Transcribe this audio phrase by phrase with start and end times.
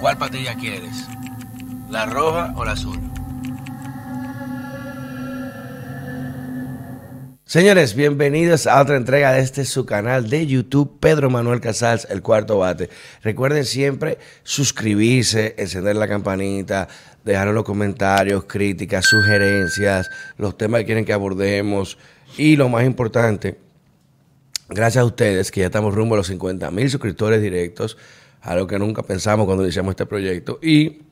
[0.00, 1.06] ¿Cuál patilla quieres?
[1.90, 2.98] ¿La roja o la azul?
[7.44, 12.22] Señores, bienvenidos a otra entrega de este su canal de YouTube, Pedro Manuel Casals, el
[12.22, 12.88] cuarto bate.
[13.22, 16.88] Recuerden siempre suscribirse, encender la campanita,
[17.22, 20.08] dejar los comentarios, críticas, sugerencias,
[20.38, 21.98] los temas que quieren que abordemos
[22.38, 23.58] y lo más importante,
[24.70, 27.98] gracias a ustedes que ya estamos rumbo a los 50 mil suscriptores directos,
[28.40, 30.58] a lo que nunca pensamos cuando iniciamos este proyecto.
[30.62, 31.02] Y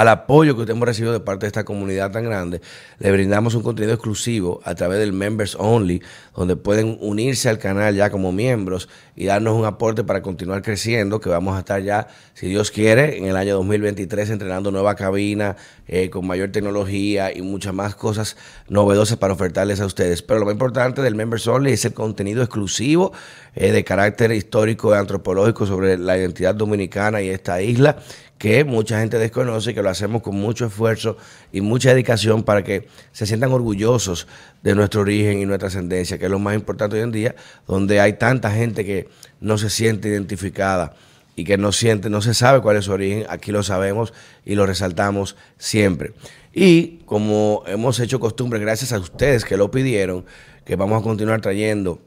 [0.00, 2.62] al apoyo que hemos recibido de parte de esta comunidad tan grande,
[3.00, 6.02] le brindamos un contenido exclusivo a través del Members Only,
[6.34, 11.20] donde pueden unirse al canal ya como miembros y darnos un aporte para continuar creciendo,
[11.20, 15.56] que vamos a estar ya, si Dios quiere, en el año 2023 entrenando nueva cabina,
[15.86, 18.38] eh, con mayor tecnología y muchas más cosas
[18.70, 20.22] novedosas para ofertarles a ustedes.
[20.22, 23.12] Pero lo más importante del Members Only es el contenido exclusivo
[23.54, 27.98] eh, de carácter histórico y antropológico sobre la identidad dominicana y esta isla
[28.40, 31.18] que mucha gente desconoce, que lo hacemos con mucho esfuerzo
[31.52, 34.26] y mucha dedicación para que se sientan orgullosos
[34.62, 37.34] de nuestro origen y nuestra ascendencia, que es lo más importante hoy en día,
[37.68, 39.10] donde hay tanta gente que
[39.42, 40.94] no se siente identificada
[41.36, 44.14] y que no siente, no se sabe cuál es su origen, aquí lo sabemos
[44.46, 46.14] y lo resaltamos siempre.
[46.54, 50.24] Y como hemos hecho costumbre, gracias a ustedes que lo pidieron,
[50.64, 52.00] que vamos a continuar trayendo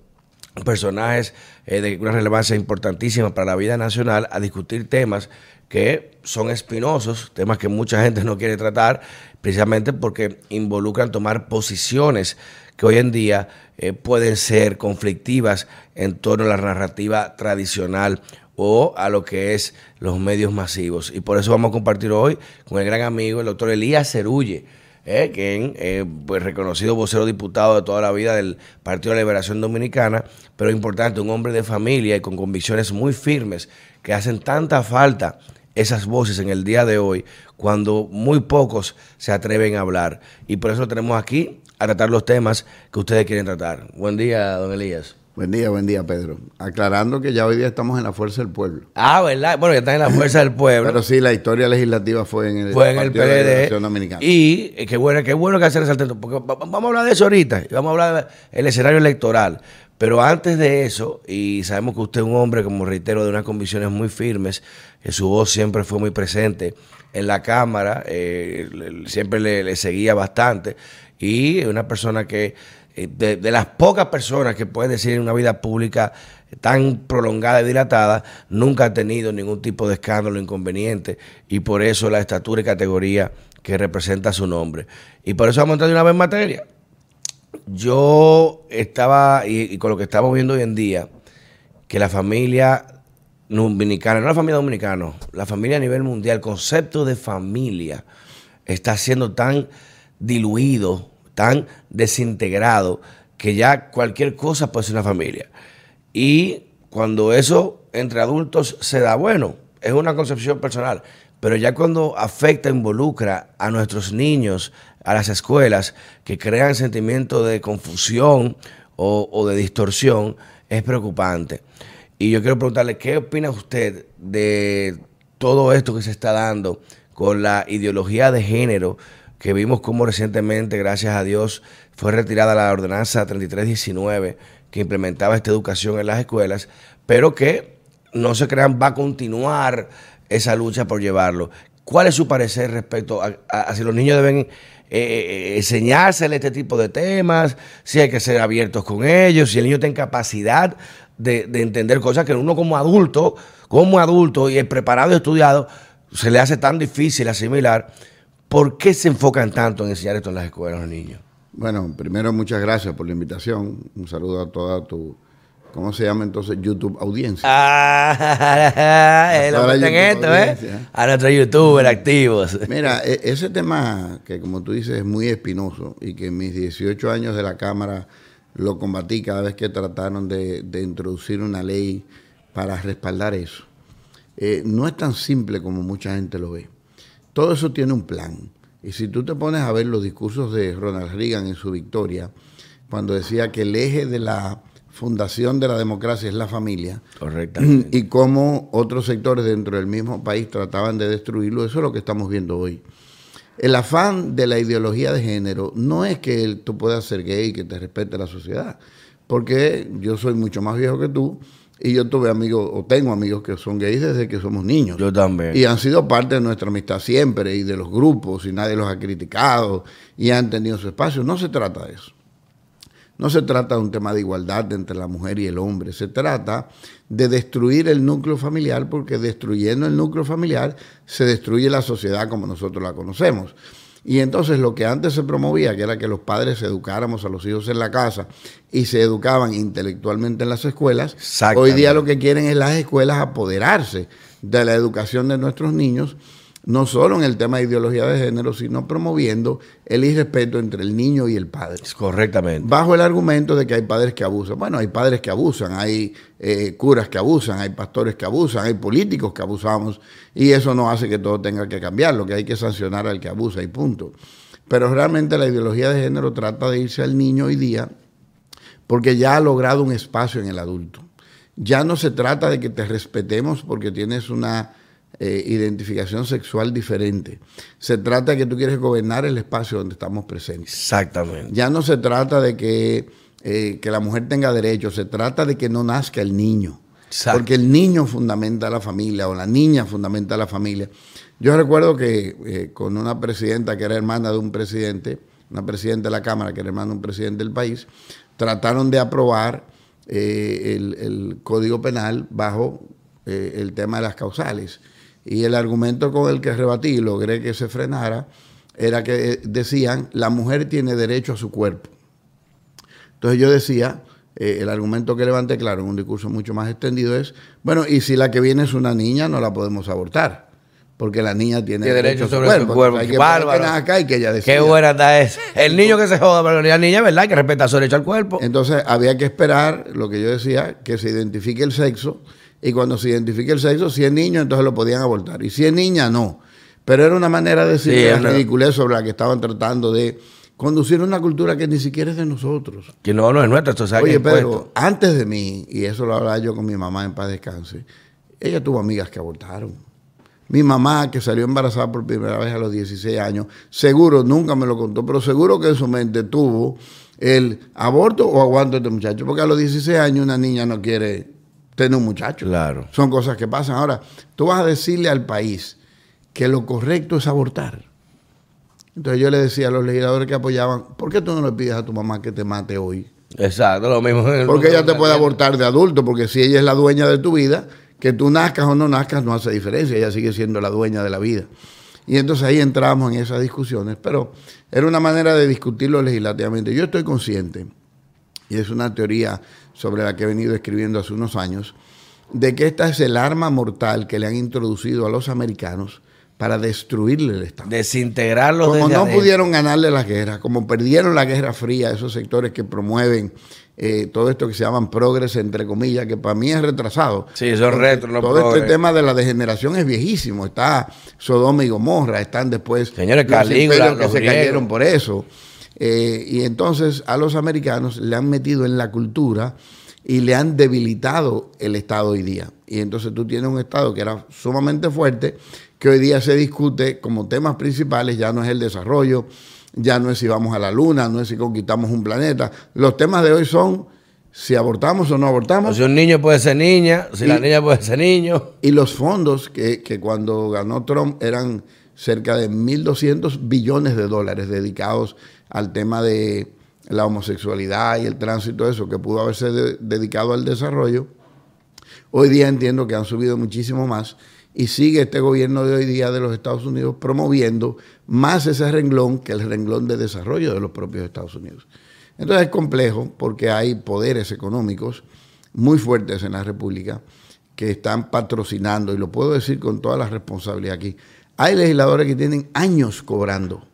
[0.66, 1.34] personajes
[1.66, 5.30] eh, de una relevancia importantísima para la vida nacional a discutir temas
[5.70, 9.02] que son espinosos, temas que mucha gente no quiere tratar,
[9.42, 12.38] precisamente porque involucran tomar posiciones
[12.78, 18.22] que hoy en día eh, pueden ser conflictivas en torno a la narrativa tradicional
[18.56, 21.12] o a lo que es los medios masivos.
[21.14, 24.66] Y por eso vamos a compartir hoy con el gran amigo, el doctor Elías Cerulle,
[25.06, 29.62] eh, que eh, pues reconocido vocero diputado de toda la vida del Partido de Liberación
[29.62, 30.24] Dominicana,
[30.56, 33.70] pero importante, un hombre de familia y con convicciones muy firmes
[34.02, 35.40] que hacen tanta falta
[35.76, 37.26] esas voces en el día de hoy
[37.58, 40.20] cuando muy pocos se atreven a hablar.
[40.48, 43.88] Y por eso tenemos aquí a tratar los temas que ustedes quieren tratar.
[43.96, 45.23] Buen día, don Elías.
[45.36, 46.38] Buen día, buen día, Pedro.
[46.60, 48.86] Aclarando que ya hoy día estamos en la Fuerza del Pueblo.
[48.94, 49.58] Ah, ¿verdad?
[49.58, 50.88] Bueno, ya están en la Fuerza del Pueblo.
[50.88, 54.22] Pero sí, la historia legislativa fue en el, fue en el PLD.
[54.22, 57.24] Y eh, qué bueno, qué bueno que hacer resaltando, porque vamos a hablar de eso
[57.24, 59.60] ahorita, vamos a hablar del escenario electoral.
[59.98, 63.44] Pero antes de eso, y sabemos que usted es un hombre, como reitero, de unas
[63.44, 64.62] convicciones muy firmes,
[65.02, 66.76] que su voz siempre fue muy presente
[67.12, 68.70] en la Cámara, eh,
[69.08, 70.76] siempre le, seguía bastante,
[71.18, 72.54] y una persona que,
[72.96, 76.14] eh, de, las pocas personas que pueden decir en una vida pública
[76.62, 81.18] tan prolongada y dilatada, nunca ha tenido ningún tipo de escándalo inconveniente,
[81.48, 83.32] y por eso la estatura y categoría
[83.64, 84.86] que representa su nombre.
[85.24, 86.64] Y por eso vamos a entrar de una vez en materia.
[87.66, 91.10] Yo estaba, y, y con lo que estamos viendo hoy en día,
[91.88, 92.86] que la familia
[93.50, 98.04] dominicana, no la familia dominicana, la familia a nivel mundial, el concepto de familia
[98.66, 99.68] está siendo tan
[100.20, 103.02] diluido, tan desintegrado,
[103.38, 105.50] que ya cualquier cosa puede ser una familia.
[106.14, 111.04] Y cuando eso entre adultos se da, bueno, es una concepción personal,
[111.40, 114.72] pero ya cuando afecta, involucra a nuestros niños,
[115.04, 118.56] a las escuelas, que crean sentimientos de confusión
[118.96, 120.38] o, o de distorsión,
[120.70, 121.62] es preocupante.
[122.18, 124.98] Y yo quiero preguntarle, ¿qué opina usted de
[125.38, 126.82] todo esto que se está dando
[127.14, 128.98] con la ideología de género
[129.44, 134.38] que vimos como recientemente, gracias a Dios, fue retirada la ordenanza 3319
[134.72, 136.70] que implementaba esta educación en las escuelas,
[137.06, 137.76] pero que
[138.14, 139.90] no se crean va a continuar
[140.30, 141.50] esa lucha por llevarlo.
[141.84, 144.48] ¿Cuál es su parecer respecto a, si los niños deben
[144.90, 149.66] eh, eh, este tipo de temas, si hay que ser abiertos con ellos, si el
[149.66, 150.78] niño tiene capacidad
[151.18, 153.36] de, entender cosas que uno como adulto,
[153.68, 155.68] como adulto y preparado y estudiado,
[156.14, 157.92] se le hace tan difícil asimilar.
[158.54, 161.20] ¿Por qué se enfocan tanto en enseñar esto en las escuelas a los niños?
[161.54, 163.80] Bueno, primero muchas gracias por la invitación.
[163.96, 165.18] Un saludo a toda tu,
[165.74, 166.60] ¿cómo se llama entonces?
[166.62, 167.50] YouTube audiencia.
[167.52, 170.56] Ah, lo esto, ¿eh?
[170.94, 172.60] A nuestros youtubers activos.
[172.70, 176.54] Mira, e, ese tema que como tú dices es muy espinoso y que en mis
[176.54, 178.08] 18 años de la Cámara
[178.54, 182.06] lo combatí cada vez que trataron de, introducir una ley
[182.54, 183.64] para respaldar eso.
[184.38, 186.70] Eh, no es tan simple como mucha gente lo ve.
[187.34, 188.52] Todo eso tiene un plan.
[188.84, 192.32] Y si tú te pones a ver los discursos de Ronald Reagan en su victoria,
[192.90, 197.02] cuando decía que el eje de la fundación de la democracia es la familia,
[197.92, 202.00] y cómo otros sectores dentro del mismo país trataban de destruirlo, eso es lo que
[202.00, 202.82] estamos viendo hoy.
[203.58, 207.54] El afán de la ideología de género no es que tú puedas ser gay y
[207.54, 208.80] que te respete la sociedad,
[209.28, 211.40] porque yo soy mucho más viejo que tú
[211.86, 214.96] y yo tuve amigos, o tengo amigos que son gays desde que somos niños.
[214.98, 215.52] Yo también.
[215.54, 218.88] Y han sido parte de nuestra amistad siempre y de los grupos y nadie los
[218.88, 219.84] ha criticado
[220.16, 221.26] y han tenido su espacio.
[221.26, 222.14] No se trata de eso.
[223.18, 226.08] No se trata de un tema de igualdad entre la mujer y el hombre, se
[226.08, 226.70] trata
[227.10, 230.76] de destruir el núcleo familiar porque destruyendo el núcleo familiar
[231.06, 233.54] se destruye la sociedad como nosotros la conocemos.
[234.06, 237.46] Y entonces lo que antes se promovía, que era que los padres educáramos a los
[237.46, 238.28] hijos en la casa
[238.72, 241.16] y se educaban intelectualmente en las escuelas,
[241.56, 244.10] hoy día lo que quieren es las escuelas apoderarse
[244.42, 246.18] de la educación de nuestros niños
[246.66, 250.96] no solo en el tema de ideología de género, sino promoviendo el irrespeto entre el
[250.96, 251.84] niño y el padre.
[251.98, 252.68] Correctamente.
[252.68, 254.58] Bajo el argumento de que hay padres que abusan.
[254.58, 258.76] Bueno, hay padres que abusan, hay eh, curas que abusan, hay pastores que abusan, hay
[258.76, 260.00] políticos que abusamos,
[260.34, 263.20] y eso no hace que todo tenga que cambiar, lo que hay que sancionar al
[263.20, 264.14] que abusa y punto.
[264.68, 267.90] Pero realmente la ideología de género trata de irse al niño hoy día
[268.88, 271.02] porque ya ha logrado un espacio en el adulto.
[271.56, 274.74] Ya no se trata de que te respetemos porque tienes una
[275.20, 277.40] eh, identificación sexual diferente.
[277.78, 280.74] Se trata de que tú quieres gobernar el espacio donde estamos presentes.
[280.74, 281.52] Exactamente.
[281.54, 283.08] Ya no se trata de que,
[283.44, 286.80] eh, que la mujer tenga derechos, se trata de que no nazca el niño.
[287.32, 290.90] Porque el niño fundamenta a la familia o la niña fundamenta a la familia.
[291.40, 295.20] Yo recuerdo que eh, con una presidenta que era hermana de un presidente,
[295.52, 297.86] una presidenta de la Cámara que era hermana de un presidente del país,
[298.36, 299.68] trataron de aprobar
[300.08, 302.82] el, el, Código Penal bajo
[303.28, 304.82] el tema de las causales.
[305.26, 308.28] Y el argumento con el que rebatí y logré que se frenara
[308.76, 311.90] era que decían, la mujer tiene derecho a su cuerpo.
[313.16, 314.02] Entonces yo decía,
[314.36, 318.02] eh, el argumento que levanté, claro, en un discurso mucho más extendido es, bueno, y
[318.02, 320.52] si la que viene es una niña, no la podemos abortar.
[320.98, 322.98] Porque la niña tiene derecho, sobre su cuerpo.
[322.98, 323.66] Hay que Bárbaro.
[323.66, 325.42] acá y que ella Qué buena está esa.
[325.56, 327.28] El niño que se joda, pero la niña, ¿verdad?
[327.28, 328.38] Que respeta su derecho al cuerpo.
[328.42, 332.22] Entonces había que esperar, lo que yo decía, que se identifique el sexo
[332.66, 335.44] y cuando se identifique el sexo, si es niño, entonces lo podían abortar.
[335.44, 336.40] Y si es niña, no.
[336.86, 340.18] Pero era una manera de decir la ridiculez sobre la que estaban tratando de
[340.56, 342.94] conducir una cultura que ni siquiera es de nosotros.
[343.02, 346.38] Que no, no es nuestra, esto Oye, pero antes de mí, y eso lo hablaba
[346.38, 347.84] yo con mi mamá en paz descanse,
[348.40, 349.76] ella tuvo amigas que abortaron.
[350.48, 354.66] Mi mamá, que salió embarazada por primera vez a los 16 años, seguro, nunca me
[354.66, 356.78] lo contó, pero seguro que en su mente tuvo
[357.18, 360.82] el aborto o aguanto a este muchacho, porque a los 16 años una niña no
[360.82, 361.33] quiere
[361.76, 362.46] tener un muchacho.
[362.46, 362.88] Claro.
[362.92, 363.76] Son cosas que pasan.
[363.76, 364.02] Ahora,
[364.36, 365.78] tú vas a decirle al país
[366.34, 367.86] que lo correcto es abortar.
[368.96, 371.74] Entonces yo le decía a los legisladores que apoyaban, ¿por qué tú no le pides
[371.74, 373.08] a tu mamá que te mate hoy?
[373.38, 374.24] Exacto, lo mismo.
[374.46, 377.34] Porque ella te puede abortar de adulto, porque si ella es la dueña de tu
[377.34, 377.68] vida,
[378.00, 381.10] que tú nazcas o no nazcas no hace diferencia, ella sigue siendo la dueña de
[381.10, 381.46] la vida.
[382.06, 384.34] Y entonces ahí entramos en esas discusiones, pero
[384.72, 386.76] era una manera de discutirlo legislativamente.
[386.76, 387.66] Yo estoy consciente,
[388.50, 389.42] y es una teoría
[389.74, 391.76] sobre la que he venido escribiendo hace unos años,
[392.32, 396.02] de que esta es el arma mortal que le han introducido a los americanos
[396.38, 397.70] para destruirle el Estado.
[397.70, 398.68] Desintegrarlo.
[398.68, 403.34] Como no pudieron ganarle la guerra, como perdieron la guerra fría, esos sectores que promueven
[403.76, 407.28] eh, todo esto que se llaman progres, entre comillas, que para mí es retrasado.
[407.34, 408.12] Sí, son retro.
[408.12, 410.46] No todo este tema de la degeneración es viejísimo.
[410.46, 410.88] Está
[411.18, 415.26] Sodoma y Gomorra, están después Señores, Calígula, que se cayeron por eso.
[415.76, 419.56] Eh, y entonces a los americanos le han metido en la cultura
[420.06, 422.52] y le han debilitado el Estado hoy día.
[422.68, 425.38] Y entonces tú tienes un Estado que era sumamente fuerte,
[425.80, 429.26] que hoy día se discute como temas principales, ya no es el desarrollo,
[429.76, 432.52] ya no es si vamos a la luna, no es si conquistamos un planeta.
[432.74, 433.88] Los temas de hoy son
[434.32, 435.78] si abortamos o no abortamos.
[435.78, 438.52] si un niño puede ser niña, si la niña puede ser niño.
[438.62, 441.64] Y los fondos que, que cuando ganó Trump eran
[441.96, 445.16] cerca de 1.200 billones de dólares dedicados
[445.50, 446.54] al tema de
[446.90, 451.08] la homosexualidad y el tránsito, eso que pudo haberse dedicado al desarrollo,
[452.12, 454.18] hoy día entiendo que han subido muchísimo más
[454.54, 459.20] y sigue este gobierno de hoy día de los Estados Unidos promoviendo más ese renglón
[459.20, 461.68] que el renglón de desarrollo de los propios Estados Unidos.
[462.18, 465.04] Entonces es complejo porque hay poderes económicos
[465.54, 467.02] muy fuertes en la República
[467.56, 470.98] que están patrocinando, y lo puedo decir con toda la responsabilidad aquí,
[471.38, 473.68] hay legisladores que tienen años cobrando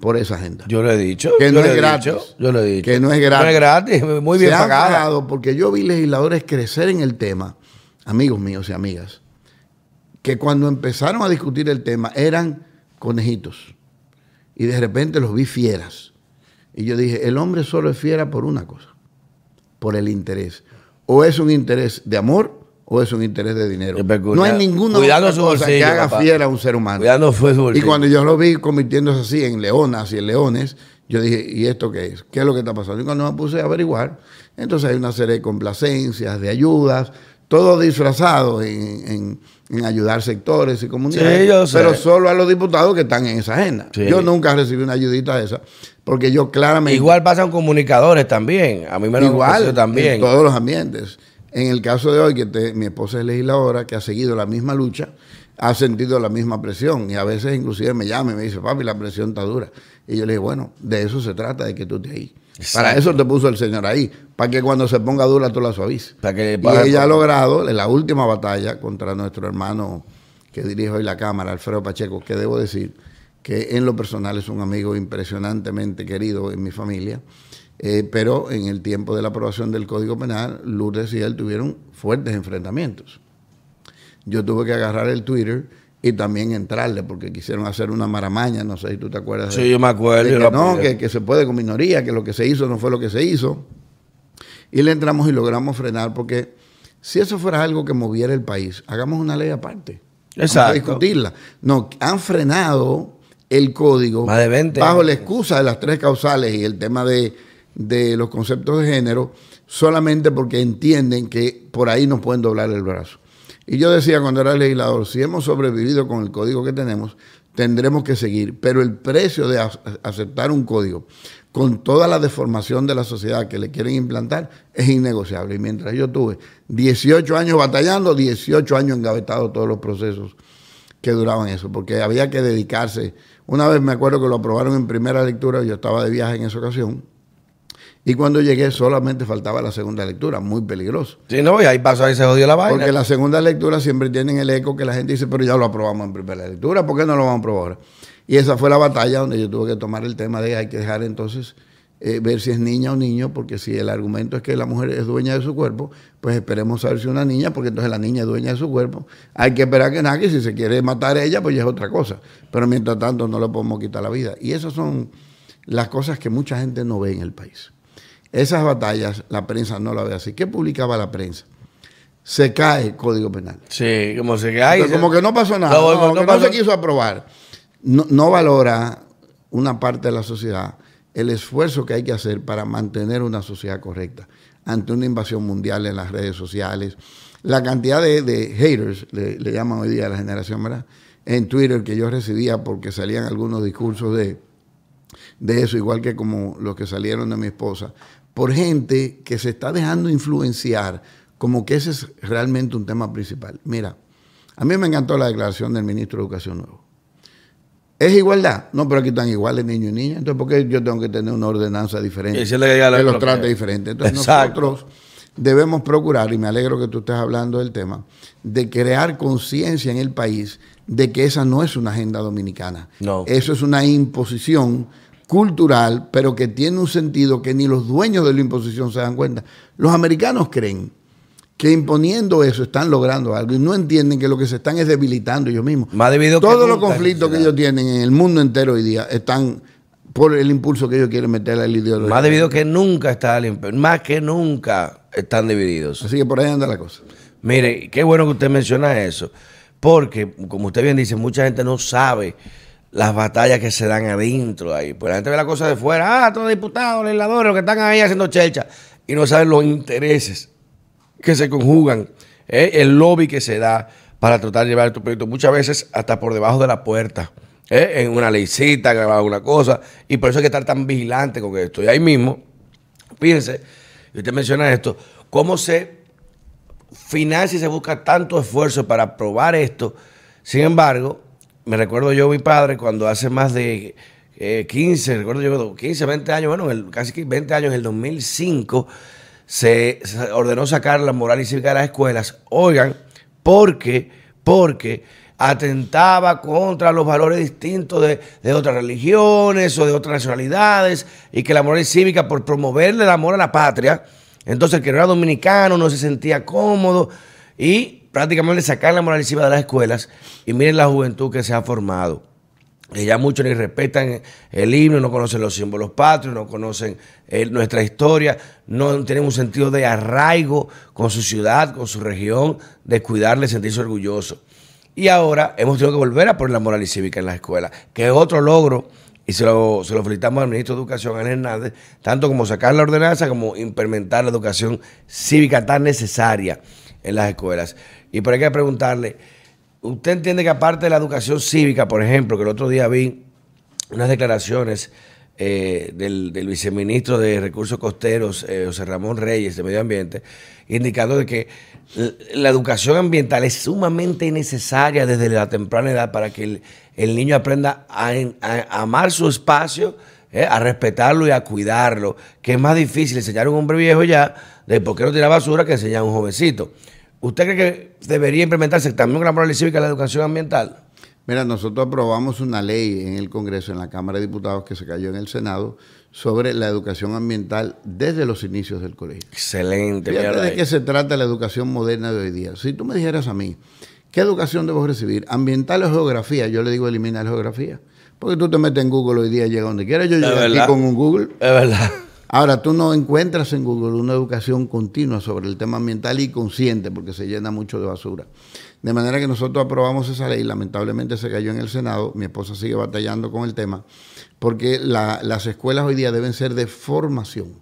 [0.00, 0.64] por esa agenda.
[0.68, 1.32] Yo lo he dicho.
[1.38, 2.36] Que no es gratis.
[2.38, 2.84] yo lo he dicho.
[2.84, 3.44] Que no es gratis.
[3.44, 5.26] No es gratis, muy bien Se pagado.
[5.26, 7.56] porque yo vi legisladores crecer en el tema,
[8.04, 9.22] amigos míos y amigas,
[10.22, 12.66] que cuando empezaron a discutir el tema eran
[12.98, 13.74] conejitos.
[14.54, 16.12] Y de repente los vi fieras.
[16.74, 18.88] Y yo dije, el hombre solo es fiera por una cosa,
[19.78, 20.64] por el interés.
[21.06, 23.98] O es un interés de amor o es un interés de dinero.
[24.36, 24.98] No hay ninguna
[25.54, 27.02] cosa que haga fiera a un ser humano.
[27.78, 30.76] y cuando yo lo vi convirtiéndose así en leonas y en leones,
[31.08, 32.24] yo dije, ¿y esto qué es?
[32.30, 33.00] ¿Qué es lo que está pasando?
[33.02, 34.18] Y cuando me puse a averiguar,
[34.56, 37.12] entonces hay una serie de complacencias, de ayudas,
[37.48, 41.78] todos disfrazados en, en- en ayudar sectores y comunidades, Sí, yo sé.
[41.78, 43.88] pero solo a los diputados que están en esa agenda.
[43.94, 44.04] Sí.
[44.06, 45.62] Yo nunca recibí una ayudita de esa,
[46.04, 46.94] porque yo claramente...
[46.94, 48.84] Igual pasan comunicadores también.
[48.90, 50.14] A mí me lo Igual, también.
[50.14, 51.18] en todos los ambientes.
[51.54, 54.44] En el caso de hoy, que te- mi esposa es legisladora, que ha seguido la
[54.44, 55.10] misma lucha,
[55.56, 58.82] ha sentido la misma presión y a veces inclusive me llama y me dice, papi,
[58.82, 59.70] la presión está dura.
[60.08, 62.34] Y yo le digo, bueno, de eso se trata, de que tú estés ahí.
[62.74, 65.72] Para eso te puso el Señor ahí, para que cuando se ponga dura tú la
[65.72, 66.16] suavices.
[66.20, 70.04] Para que- y ella ha logrado, en la última batalla contra nuestro hermano
[70.52, 72.94] que dirige hoy la Cámara, Alfredo Pacheco, que debo decir
[73.42, 77.20] que en lo personal es un amigo impresionantemente querido en mi familia,
[77.78, 81.76] eh, pero en el tiempo de la aprobación del Código Penal, Lourdes y él tuvieron
[81.92, 83.20] fuertes enfrentamientos.
[84.26, 85.66] Yo tuve que agarrar el Twitter
[86.02, 89.54] y también entrarle, porque quisieron hacer una maramaña, no sé si tú te acuerdas.
[89.56, 90.24] de- Sí, yo me acuerdo.
[90.30, 92.78] de que no, que, que se puede con minoría, que lo que se hizo no
[92.78, 93.64] fue lo que se hizo.
[94.70, 96.54] Y le entramos y logramos frenar, porque
[97.00, 100.00] si eso fuera algo que moviera el país, hagamos una ley aparte.
[100.36, 100.70] Vamos Exacto.
[100.70, 101.32] a discutirla.
[101.62, 103.18] No, han frenado
[103.50, 107.04] el código Más de 20 bajo la excusa de las tres causales y el tema
[107.04, 107.34] de,
[107.74, 109.32] de los conceptos de género,
[109.66, 113.18] solamente porque entienden que por ahí nos pueden doblar el brazo.
[113.66, 117.16] Y yo decía cuando era legislador, si hemos sobrevivido con el código que tenemos,
[117.54, 118.60] tendremos que seguir.
[118.60, 121.06] Pero el precio de ac- aceptar un código
[121.50, 125.54] con toda la deformación de la sociedad que le quieren implantar es innegociable.
[125.54, 126.38] Y mientras yo tuve
[126.68, 130.36] 18 años batallando, 18 años engavetados todos los procesos
[131.00, 133.14] que duraban eso, porque había que dedicarse.
[133.46, 136.44] Una vez me acuerdo que lo aprobaron en primera lectura, yo estaba de viaje en
[136.44, 137.04] esa ocasión,
[138.04, 141.18] y cuando llegué solamente faltaba la segunda lectura, muy peligroso.
[141.28, 142.76] Sí, no, y ahí pasó, ahí se jodió la vaina.
[142.76, 145.64] Porque la segunda lectura siempre tienen el eco que la gente dice, pero ya lo
[145.64, 147.78] aprobamos en primera lectura, ¿por qué no lo vamos a aprobar ahora?
[148.26, 150.78] Y esa fue la batalla donde yo tuve que tomar el tema de hay que
[150.78, 151.54] dejar entonces
[152.00, 154.90] eh, ver si es niña o niño, porque si el argumento es que la mujer
[154.90, 157.98] es dueña de su cuerpo, pues esperemos saber si es una niña, porque entonces la
[157.98, 159.06] niña es dueña de su cuerpo.
[159.32, 161.88] Hay que esperar que nadie, si se quiere matar a ella, pues ya es otra
[161.88, 162.20] cosa.
[162.50, 164.34] Pero mientras tanto no le podemos quitar la vida.
[164.38, 165.10] Y esas son
[165.64, 167.72] las cosas que mucha gente no ve en el país.
[168.34, 170.32] Esas batallas la prensa no la ve así.
[170.32, 171.44] ¿Qué publicaba la prensa?
[172.22, 173.60] Se cae el Código Penal.
[173.68, 174.82] Sí, como se hay.
[174.82, 177.26] Pero como que no pasó nada, No, no, no que no pasó- se quiso aprobar.
[177.82, 179.02] No, no valora
[179.50, 180.76] una parte de la sociedad
[181.12, 184.26] el esfuerzo que hay que hacer para mantener una sociedad correcta
[184.64, 186.96] ante una invasión mundial en las redes sociales.
[187.42, 190.86] La cantidad de, de haters, le, le llaman hoy día a la generación, ¿verdad?
[191.24, 194.40] En Twitter que yo recibía porque salían algunos discursos de,
[195.38, 197.92] de eso, igual que como los que salieron de mi esposa,
[198.34, 201.02] por gente que se está dejando influenciar
[201.38, 203.60] como que ese es realmente un tema principal.
[203.64, 203.96] Mira,
[204.56, 206.84] a mí me encantó la declaración del ministro de Educación Nuevo.
[207.98, 208.64] ¿Es igualdad?
[208.72, 210.18] No, pero aquí están iguales niños y niñas.
[210.18, 212.40] Entonces, ¿por qué yo tengo que tener una ordenanza diferente?
[212.40, 213.92] Decirle que los trate diferente.
[213.92, 214.60] Entonces, Exacto.
[214.60, 214.92] nosotros
[215.36, 218.04] debemos procurar, y me alegro que tú estés hablando del tema,
[218.42, 222.88] de crear conciencia en el país de que esa no es una agenda dominicana.
[223.00, 223.24] No.
[223.26, 224.86] Eso es una imposición
[225.26, 229.16] cultural, pero que tiene un sentido que ni los dueños de la imposición se dan
[229.16, 229.44] cuenta.
[229.76, 230.90] Los americanos creen
[231.56, 234.88] que imponiendo eso están logrando algo y no entienden que lo que se están es
[234.88, 235.92] debilitando ellos mismos.
[235.92, 239.04] Más debido que Todos los conflictos que ellos tienen en el mundo entero hoy día
[239.04, 239.62] están
[240.12, 242.08] por el impulso que ellos quieren meter al ideología.
[242.08, 243.40] Más debido que nunca está.
[243.72, 246.02] Más que nunca están divididos.
[246.02, 247.02] Así que por ahí anda la cosa.
[247.42, 249.30] Mire, qué bueno que usted menciona eso,
[249.78, 252.34] porque, como usted bien dice, mucha gente no sabe
[252.94, 254.94] las batallas que se dan adentro ahí.
[254.94, 257.80] Pues la gente ve la cosa de fuera, ah, todos diputados, legisladores, los que están
[257.80, 258.68] ahí haciendo chelcha,
[259.04, 260.48] y no saben los intereses
[261.20, 262.08] que se conjugan,
[262.46, 263.88] el lobby que se da
[264.20, 267.32] para tratar de llevar tu proyecto, muchas veces hasta por debajo de la puerta,
[267.68, 271.82] en una leycita, alguna cosa, y por eso hay que estar tan vigilante con esto.
[271.82, 272.38] Y ahí mismo,
[273.18, 273.60] fíjense,
[274.12, 274.96] y usted menciona esto,
[275.30, 275.96] cómo se
[276.92, 279.96] financia y se busca tanto esfuerzo para aprobar esto.
[280.44, 281.23] Sin embargo,
[281.64, 283.94] me recuerdo yo mi padre cuando hace más de
[284.36, 288.86] eh, 15, recuerdo yo 15, 20 años, bueno, casi que 20 años, en el 2005,
[289.46, 292.38] se, se ordenó sacar la moral y cívica de las escuelas.
[292.50, 292.96] Oigan,
[293.42, 294.10] porque,
[294.42, 295.04] porque
[295.38, 301.54] atentaba contra los valores distintos de, de otras religiones o de otras nacionalidades y que
[301.54, 304.04] la moral y cívica por promoverle el amor a la patria,
[304.46, 307.08] entonces el que no era dominicano no se sentía cómodo
[307.56, 310.08] y prácticamente sacar la moral cívica de las escuelas
[310.46, 312.22] y miren la juventud que se ha formado.
[312.94, 317.46] Y ya muchos ni respetan el himno, no conocen los símbolos patrios, no conocen eh,
[317.46, 323.02] nuestra historia, no tienen un sentido de arraigo con su ciudad, con su región, de
[323.02, 324.42] cuidarle, sentirse orgulloso.
[324.94, 327.72] Y ahora hemos tenido que volver a poner la moral y cívica en las escuelas,
[327.92, 328.88] que es otro logro,
[329.26, 332.74] y se lo, se lo felicitamos al ministro de Educación, Ángel Hernández, tanto como sacar
[332.74, 336.60] la ordenanza como implementar la educación cívica tan necesaria
[337.02, 337.76] en las escuelas.
[338.14, 339.16] Y por ahí hay que preguntarle,
[339.80, 343.24] ¿usted entiende que aparte de la educación cívica, por ejemplo, que el otro día vi
[343.90, 344.92] unas declaraciones
[345.36, 350.22] eh, del, viceministro de Recursos Costeros, eh, José Ramón Reyes, de Medio Ambiente,
[350.68, 351.48] indicando de que
[352.34, 356.62] la educación ambiental es sumamente necesaria desde la temprana edad para que
[356.94, 358.12] el, niño aprenda a,
[358.70, 359.96] amar su espacio,
[360.30, 364.04] eh, a respetarlo y a cuidarlo, que es más difícil enseñar a un hombre viejo
[364.04, 364.36] ya
[364.68, 366.70] de por qué no tira basura que enseñar a un jovencito.
[367.24, 370.84] ¿Usted cree que debería implementarse también la moral cívica la educación ambiental?
[371.26, 374.84] Mira, nosotros aprobamos una ley en el Congreso, en la Cámara de Diputados, que se
[374.84, 375.78] cayó en el Senado,
[376.10, 379.22] sobre la educación ambiental desde los inicios del colegio.
[379.32, 380.10] Excelente.
[380.10, 382.56] Fíjate de qué se trata la educación moderna de hoy día.
[382.56, 383.56] Si tú me dijeras a mí,
[384.10, 385.24] ¿qué educación debo recibir?
[385.28, 386.48] ¿Ambiental o geografía?
[386.48, 387.80] Yo le digo elimina la geografía.
[388.18, 390.10] Porque tú te metes en Google hoy día y llega donde quieras.
[390.10, 391.28] Yo llego aquí con un Google.
[391.40, 391.90] Es verdad.
[392.28, 396.90] Ahora, tú no encuentras en Google una educación continua sobre el tema ambiental y consciente,
[396.90, 398.26] porque se llena mucho de basura.
[398.82, 402.54] De manera que nosotros aprobamos esa ley, lamentablemente se cayó en el Senado, mi esposa
[402.54, 403.84] sigue batallando con el tema,
[404.38, 407.54] porque las escuelas hoy día deben ser de formación,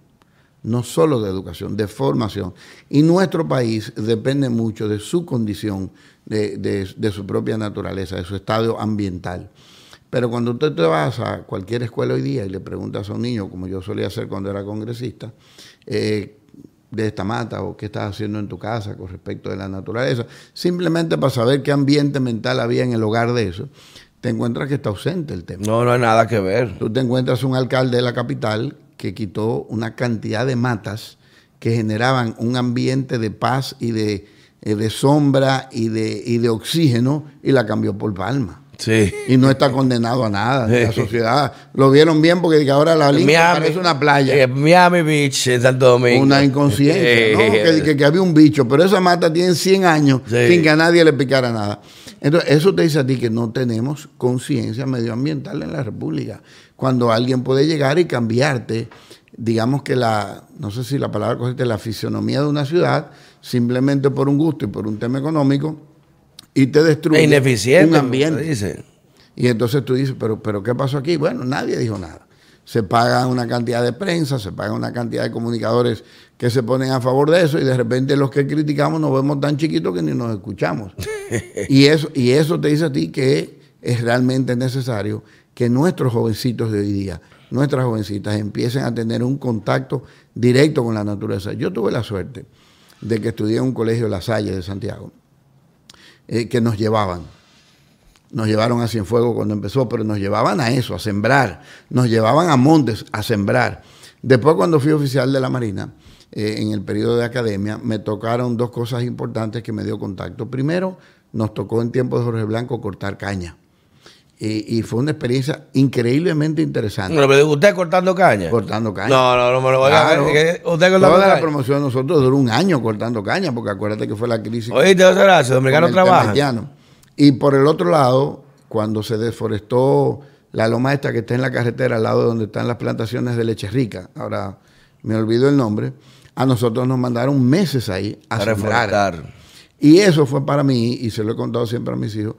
[0.62, 2.54] no solo de educación, de formación.
[2.88, 5.90] Y nuestro país depende mucho de su condición,
[6.24, 9.50] de, de su propia naturaleza, de su estado ambiental.
[10.12, 13.22] Pero cuando usted te vas a cualquier escuela hoy día y le preguntas a un
[13.22, 15.32] niño, como yo solía hacer cuando era congresista,
[15.86, 16.38] eh,
[16.90, 20.26] de esta mata o qué estás haciendo en tu casa con respecto de la naturaleza,
[20.52, 23.70] simplemente para saber qué ambiente mental había en el hogar de eso,
[24.20, 25.64] te encuentras que está ausente el tema.
[25.66, 26.78] No, no hay nada que ver.
[26.78, 31.16] Tú te encuentras un alcalde de la capital que quitó una cantidad de matas
[31.58, 34.26] que generaban un ambiente de paz y de,
[34.60, 38.61] eh, de sombra y de, y de oxígeno y la cambió por palma.
[39.28, 40.66] Y no está condenado a nada.
[40.68, 44.34] La sociedad lo vieron bien porque ahora la línea parece una playa.
[44.34, 46.22] Eh, Miami Beach en Santo Domingo.
[46.22, 47.96] Una inconsciencia, ¿no?
[47.96, 51.12] que, había un bicho, pero esa mata tiene 100 años sin que a nadie le
[51.12, 51.80] picara nada.
[52.20, 56.40] Entonces, eso te dice a ti que no tenemos conciencia medioambiental en la República.
[56.76, 58.88] Cuando alguien puede llegar y cambiarte,
[59.36, 63.10] digamos que la, no sé si la palabra correcta es la fisionomía de una ciudad,
[63.40, 65.91] simplemente por un gusto y por un tema económico,
[66.54, 67.24] y te destruye
[67.84, 68.42] un ambiente.
[68.42, 68.84] Dice.
[69.34, 71.16] Y entonces tú dices, pero, pero ¿qué pasó aquí?
[71.16, 72.26] Bueno, nadie dijo nada.
[72.64, 76.04] Se paga una cantidad de prensa, se paga una cantidad de comunicadores
[76.36, 79.40] que se ponen a favor de eso y de repente los que criticamos nos vemos
[79.40, 80.92] tan chiquitos que ni nos escuchamos.
[81.68, 86.70] y, eso, y eso te dice a ti que es realmente necesario que nuestros jovencitos
[86.70, 91.52] de hoy día, nuestras jovencitas, empiecen a tener un contacto directo con la naturaleza.
[91.54, 92.44] Yo tuve la suerte
[93.00, 95.10] de que estudié en un colegio La Salle de Santiago
[96.32, 97.20] eh, que nos llevaban.
[98.30, 101.60] Nos llevaron a Cienfuegos cuando empezó, pero nos llevaban a eso, a sembrar.
[101.90, 103.82] Nos llevaban a Montes a sembrar.
[104.22, 105.92] Después, cuando fui oficial de la Marina,
[106.30, 110.50] eh, en el periodo de academia, me tocaron dos cosas importantes que me dio contacto.
[110.50, 110.96] Primero,
[111.34, 113.58] nos tocó en tiempo de Jorge Blanco cortar caña.
[114.44, 117.14] Y, fue una experiencia increíblemente interesante.
[117.14, 118.50] Pero ¿Usted cortando caña?
[118.50, 119.08] Cortando caña.
[119.08, 122.36] No, no, no me lo voy a ¿Usted cortando Toda la promoción de nosotros duró
[122.36, 124.72] un año cortando caña, porque acuérdate que fue la crisis.
[124.72, 126.34] Oye, te gracias, dominicano trabaja.
[127.14, 131.52] Y por el otro lado, cuando se deforestó la loma esta que está en la
[131.52, 134.58] carretera, al lado de donde están las plantaciones de leche rica, ahora
[135.04, 135.92] me olvido el nombre,
[136.34, 139.22] a nosotros nos mandaron meses ahí a sembrar.
[139.84, 142.36] Y eso fue para mí, y se lo he contado siempre a mis hijos.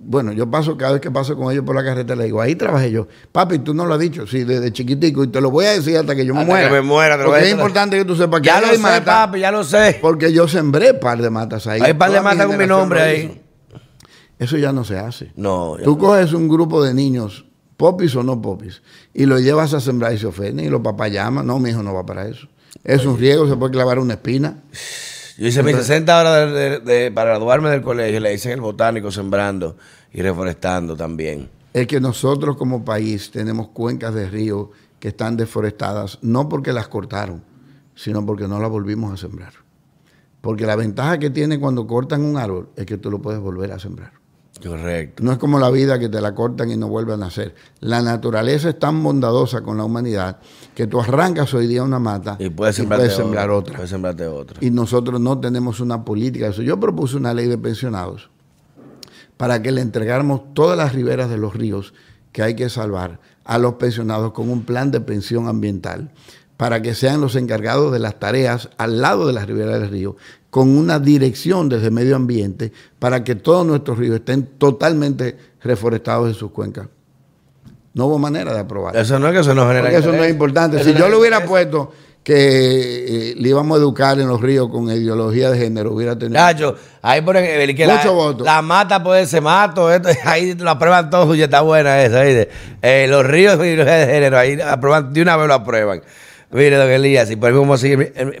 [0.00, 2.54] bueno, yo paso, cada vez que paso con ellos por la carretera, le digo, ahí
[2.54, 3.06] trabajé yo.
[3.32, 5.98] Papi, tú no lo has dicho, sí, desde chiquitico, y te lo voy a decir
[5.98, 6.68] hasta que yo me muera.
[6.68, 9.40] Que me muera, te Porque es importante que tú sepas que ya lo sé, papi,
[9.40, 9.98] ya lo sé.
[10.00, 11.82] Porque yo sembré par de matas ahí.
[11.82, 13.42] Hay par de matas con mi nombre ahí.
[14.38, 15.32] Eso ya no se hace.
[15.36, 15.76] No.
[15.84, 17.44] Tú coges un grupo de niños,
[17.76, 18.80] popis o no popis,
[19.12, 21.46] y lo llevas a sembrar y se ofenden, y los papás llaman.
[21.46, 22.48] No, mi hijo no va para eso.
[22.82, 24.62] Es un riesgo, se puede clavar una espina.
[25.40, 29.10] Yo hice mis 60 horas de, para graduarme del colegio, le hice en el botánico
[29.10, 29.74] sembrando
[30.12, 31.48] y reforestando también.
[31.72, 36.88] Es que nosotros como país tenemos cuencas de río que están deforestadas, no porque las
[36.88, 37.42] cortaron,
[37.94, 39.54] sino porque no las volvimos a sembrar.
[40.42, 43.72] Porque la ventaja que tiene cuando cortan un árbol es que tú lo puedes volver
[43.72, 44.19] a sembrar.
[44.68, 45.22] Correcto.
[45.22, 47.54] No es como la vida que te la cortan y no vuelve a nacer.
[47.80, 50.38] La naturaleza es tan bondadosa con la humanidad
[50.74, 53.76] que tú arrancas hoy día una mata y puedes, sembrar otra.
[53.76, 54.58] Puedes sembrarte otra.
[54.60, 56.62] Y nosotros no tenemos una política de eso.
[56.62, 58.30] Yo propuse una ley de pensionados
[59.36, 61.94] para que le entregáramos todas las riberas de los ríos
[62.32, 66.12] que hay que salvar a los pensionados con un plan de pensión ambiental
[66.60, 70.16] para que sean los encargados de las tareas al lado de las riberas del río
[70.50, 76.34] con una dirección desde medio ambiente para que todos nuestros ríos estén totalmente reforestados en
[76.34, 76.88] sus cuencas.
[77.94, 78.94] No hubo manera de aprobar.
[78.94, 79.90] Eso no es que eso no genera.
[79.90, 80.84] eso no es importante.
[80.84, 81.92] si yo le hubiera puesto
[82.22, 86.38] que eh, le íbamos a educar en los ríos con ideología de género, hubiera tenido.
[86.38, 88.44] Nacho, ahí ponen eh, que Mucho la, voto.
[88.44, 92.22] la mata puede ser mato, esto, ahí lo aprueban todos, y está buena esa.
[92.26, 96.02] Eh, los ríos de ideología de género, ahí aprueban, de una vez lo aprueban.
[96.52, 97.76] Mire, don Elías, y por el mismo,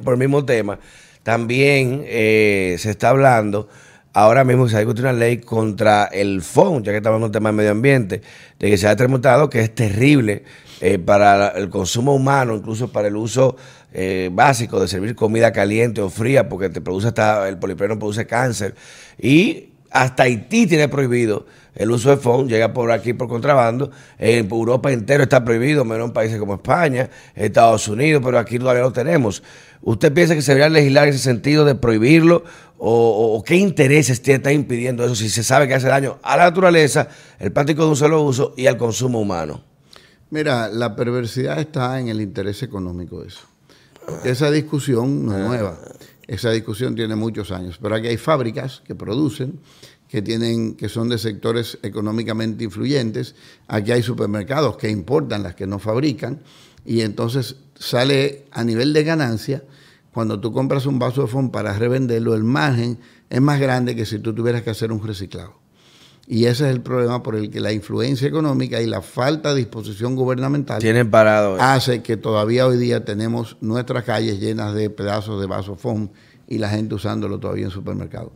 [0.02, 0.80] por el mismo tema,
[1.22, 3.68] también eh, se está hablando,
[4.12, 7.50] ahora mismo se discute una ley contra el FON, ya que estamos en un tema
[7.50, 8.22] de medio ambiente,
[8.58, 10.42] de que se ha determinado que es terrible
[10.80, 13.56] eh, para el consumo humano, incluso para el uso
[13.92, 18.26] eh, básico de servir comida caliente o fría, porque te produce hasta, el polipropileno produce
[18.26, 18.74] cáncer.
[19.20, 23.90] Y hasta Haití tiene prohibido el uso de FON, llega por aquí por contrabando.
[24.18, 28.82] En Europa entero está prohibido, menos en países como España, Estados Unidos, pero aquí todavía
[28.82, 29.42] lo tenemos.
[29.82, 32.44] ¿Usted piensa que se debería legislar en ese sentido de prohibirlo?
[32.82, 36.44] ¿O, qué intereses tiene, está impidiendo eso si se sabe que hace daño a la
[36.44, 39.62] naturaleza, el plástico de un solo uso y al consumo humano?
[40.30, 43.40] Mira, la perversidad está en el interés económico de eso.
[44.24, 45.78] Esa discusión no es nueva.
[46.26, 47.78] Esa discusión tiene muchos años.
[47.82, 49.60] Pero aquí hay fábricas que producen,
[50.10, 53.36] que tienen, que son de sectores económicamente influyentes.
[53.68, 56.40] Aquí hay supermercados que importan las que no fabrican.
[56.84, 59.62] Y entonces sale a nivel de ganancia,
[60.12, 64.04] cuando tú compras un vaso de fondo para revenderlo, el margen es más grande que
[64.04, 65.54] si tú tuvieras que hacer un reciclado.
[66.26, 69.60] Y ese es el problema por el que la influencia económica y la falta de
[69.60, 71.56] disposición gubernamental Tienen parado.
[71.56, 71.60] eh.
[71.60, 76.10] hace que todavía hoy día tenemos nuestras calles llenas de pedazos de vaso foam
[76.48, 78.32] y la gente usándolo todavía en supermercados.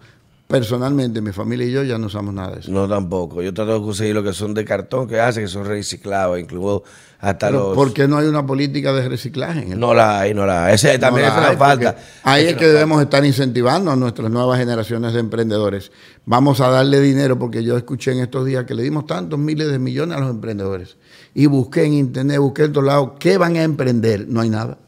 [0.54, 2.70] Personalmente, mi familia y yo ya no usamos nada de eso.
[2.70, 3.42] No tampoco.
[3.42, 6.84] Yo trato de conseguir lo que son de cartón que hace, que son reciclados, incluso
[7.18, 7.74] hasta Pero, los.
[7.74, 9.62] ¿Por qué no hay una política de reciclaje?
[9.62, 10.74] en el No la hay, no la hay.
[10.76, 11.96] Ese también No es la hay, falta.
[12.22, 15.90] Ahí es que debemos estar incentivando a nuestras nuevas generaciones de emprendedores.
[16.24, 19.72] Vamos a darle dinero, porque yo escuché en estos días que le dimos tantos miles
[19.72, 20.98] de millones a los emprendedores.
[21.34, 24.28] Y busqué en internet, busqué en todos lados, ¿qué van a emprender?
[24.28, 24.78] No hay nada.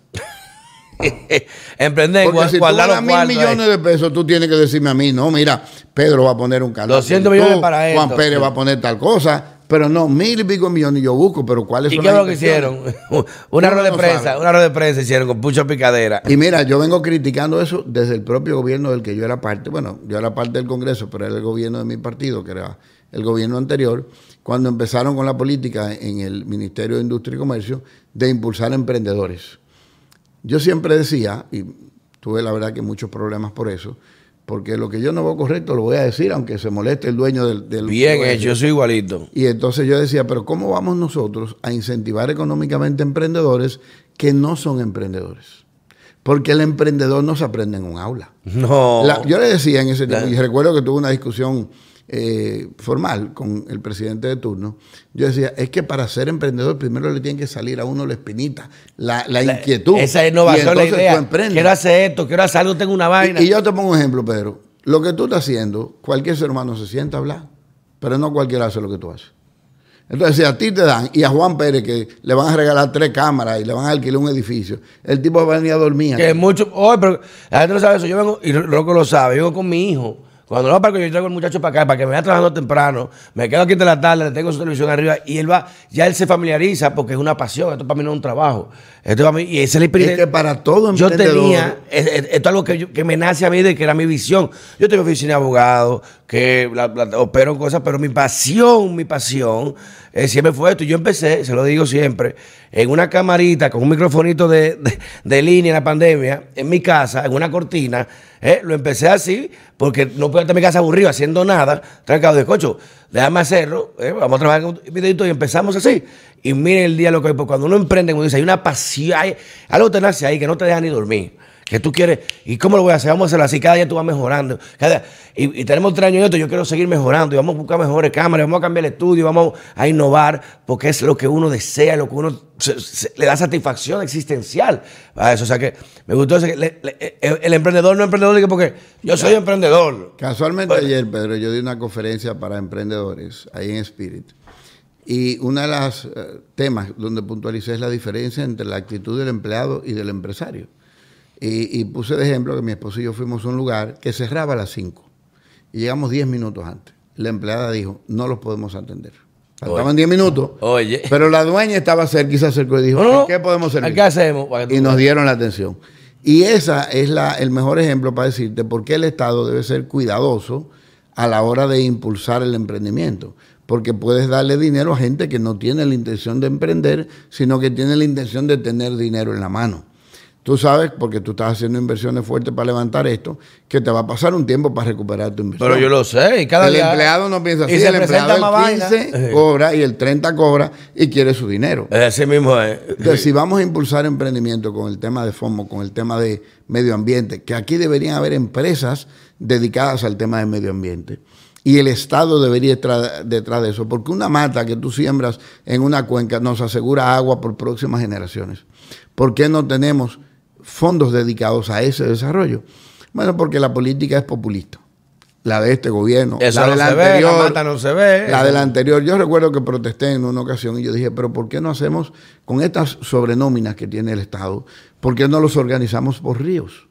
[1.79, 5.13] Emprender, Porque si tú ganas mil millones de pesos, tú tienes que decirme a mí,
[5.13, 6.97] no, mira, Pedro va a poner un canal.
[6.97, 8.17] 200 de YouTube, millones para Juan esto.
[8.17, 11.67] Pérez va a poner tal cosa, pero no, mil y pico millones yo busco, pero
[11.67, 12.79] ¿cuáles ¿Y son qué es lo que hicieron?
[13.51, 14.41] una rueda de prensa, sabe.
[14.41, 16.23] una rueda de prensa hicieron con pucha picadera.
[16.27, 19.71] Y mira, yo vengo criticando eso desde el propio gobierno del que yo era parte.
[19.71, 22.79] Bueno, yo era parte del Congreso, pero era el gobierno de mi partido, que era
[23.13, 24.09] el gobierno anterior,
[24.43, 27.83] cuando empezaron con la política en el Ministerio de Industria y Comercio
[28.15, 29.59] de impulsar emprendedores.
[30.47, 31.65] Yo siempre decía, y
[32.21, 33.97] tuve la verdad que muchos problemas por eso,
[34.47, 37.17] porque lo que yo no veo correcto lo voy a decir, aunque se moleste el
[37.17, 37.69] dueño del...
[37.69, 39.29] del Bien hecho, yo soy igualito.
[39.35, 43.81] y entonces yo decía, pero ¿cómo vamos nosotros a incentivar económicamente emprendedores
[44.17, 45.65] que no son emprendedores?
[46.23, 48.33] Porque el emprendedor no se aprende en un aula.
[48.45, 49.03] No.
[49.05, 51.69] La- yo le decía en ese tiempo, y recuerdo que tuve una discusión
[52.09, 54.79] eh, formal con el presidente de turno,
[55.13, 58.15] yo decía, es que para ser emprendedor primero le tiene que salir a uno la
[58.15, 59.97] espinita, la, la inquietud.
[59.99, 61.29] Esa innovación, la idea.
[61.29, 63.41] Quiero hacer esto, quiero hacer algo, tengo una vaina.
[63.41, 64.63] Y, y yo te pongo un ejemplo, Pedro.
[64.85, 67.49] Lo que tú estás haciendo, cualquier ser humano se sienta a hablar,
[67.99, 69.33] pero no cualquiera hace lo que tú haces.
[70.09, 72.93] Entonces, si a ti te dan, y a Juan Pérez, que le van a regalar
[72.93, 75.77] tres cámaras y le van a alquilar un edificio, el tipo va a venir a
[75.77, 76.15] dormir.
[76.17, 76.71] Que mucho.
[76.73, 78.07] Oye, pero la gente no sabe eso.
[78.07, 80.19] Yo vengo, y Rocco lo sabe, yo vengo con mi hijo.
[80.47, 83.11] Cuando no, para yo traigo al muchacho para acá, para que me vaya trabajando temprano,
[83.35, 86.07] me quedo aquí de la tarde, le tengo su televisión arriba, y él va, ya
[86.07, 88.69] él se familiariza porque es una pasión, esto para mí no es un trabajo.
[89.07, 90.17] Esto mí, y esa es la Es experiencia.
[90.17, 93.47] que para todo Yo tenía, es- es- esto es algo que, yo- que me nace
[93.47, 94.51] a mí de que era mi visión.
[94.81, 99.05] Yo tengo oficina de abogado, que la- la- opero en cosas, pero mi pasión, mi
[99.05, 99.77] pasión,
[100.13, 100.83] eh, siempre fue esto.
[100.83, 102.35] Y Yo empecé, se lo digo siempre,
[102.73, 106.81] en una camarita con un microfonito de, de- de línea en la pandemia, en mi
[106.81, 108.09] casa, en una cortina.
[108.43, 112.37] eh, lo empecé así, porque no puedo estar en mi casa aburrido haciendo nada, trancado
[112.37, 112.79] de cocho.
[113.11, 116.05] Déjame hacerlo, eh, vamos a trabajar con un videito y empezamos así.
[116.43, 118.63] Y miren el día lo que hay, porque cuando uno emprende, como dice, hay una
[118.63, 119.37] pasión, hay
[119.69, 121.37] algo te nace ahí que no te deja ni dormir.
[121.69, 123.11] Que tú quieres, ¿y cómo lo voy a hacer?
[123.11, 124.57] Vamos a hacerlo así, cada día tú vas mejorando.
[124.79, 125.03] Cada,
[125.35, 127.77] y, y tenemos tres años y esto, yo quiero seguir mejorando, y vamos a buscar
[127.77, 131.51] mejores cámaras, vamos a cambiar el estudio, vamos a innovar, porque es lo que uno
[131.51, 134.81] desea, lo que uno se- se- le da satisfacción existencial
[135.17, 135.43] a eso.
[135.43, 135.75] O sea que
[136.07, 140.15] me gustó ese, le- le- el, el emprendedor no emprendedor, digo, porque yo soy emprendedor.
[140.19, 144.29] Casualmente ayer, Pedro, yo di una conferencia para emprendedores ahí en Spirit.
[145.07, 146.09] Y uno de los
[146.57, 150.67] temas donde puntualicé es la diferencia entre la actitud del empleado y del empresario.
[151.41, 154.13] Y, y puse de ejemplo que mi esposo y yo fuimos a un lugar que
[154.13, 155.05] cerraba a las 5
[155.73, 156.95] y llegamos 10 minutos antes.
[157.15, 159.13] La empleada dijo, no los podemos atender.
[159.59, 161.03] Faltaban 10 minutos, Oye.
[161.09, 163.95] pero la dueña estaba cerca y se acercó y dijo, No, ¿qué podemos servir?
[163.95, 164.49] ¿Qué hacemos?
[164.49, 165.79] Para que tú- y nos dieron la atención.
[166.23, 169.87] Y esa es la, el mejor ejemplo para decirte por qué el Estado debe ser
[169.89, 170.69] cuidadoso
[171.15, 173.35] a la hora de impulsar el emprendimiento.
[173.67, 177.71] Porque puedes darle dinero a gente que no tiene la intención de emprender, sino que
[177.71, 179.85] tiene la intención de tener dinero en la mano.
[180.45, 184.07] Tú sabes, porque tú estás haciendo inversiones fuertes para levantar esto, que te va a
[184.07, 185.69] pasar un tiempo para recuperar tu inversión.
[185.69, 187.97] Pero yo lo sé, y cada el día- empleado no piensa y así, se el
[187.97, 188.89] empleado más el vaina.
[188.89, 189.33] 15 Eh.
[189.33, 191.89] cobra y el 30 cobra y quiere su dinero.
[191.91, 192.79] Así mismo es.
[192.91, 196.41] Entonces, si vamos a impulsar emprendimiento con el tema de FOMO, con el tema de
[196.69, 199.09] medio ambiente, que aquí deberían haber empresas
[199.41, 201.19] dedicadas al tema de medio ambiente.
[201.67, 205.83] Y el Estado debería estar detrás de eso, porque una mata que tú siembras en
[205.83, 208.67] una cuenca nos asegura agua por próximas generaciones.
[209.17, 210.21] ¿Por qué no tenemos
[210.63, 212.63] fondos dedicados a ese desarrollo?
[213.13, 214.79] Bueno, porque la política es populista.
[215.43, 217.79] La de este gobierno, Eso la no de la se ve, anterior, la mata no
[217.81, 218.29] se ve.
[218.31, 219.03] la de la anterior.
[219.03, 222.13] Yo recuerdo que protesté en una ocasión y yo dije, pero ¿por qué no hacemos
[222.45, 224.67] con estas sobrenóminas que tiene el Estado?
[225.01, 226.87] ¿Por qué no los organizamos por ríos?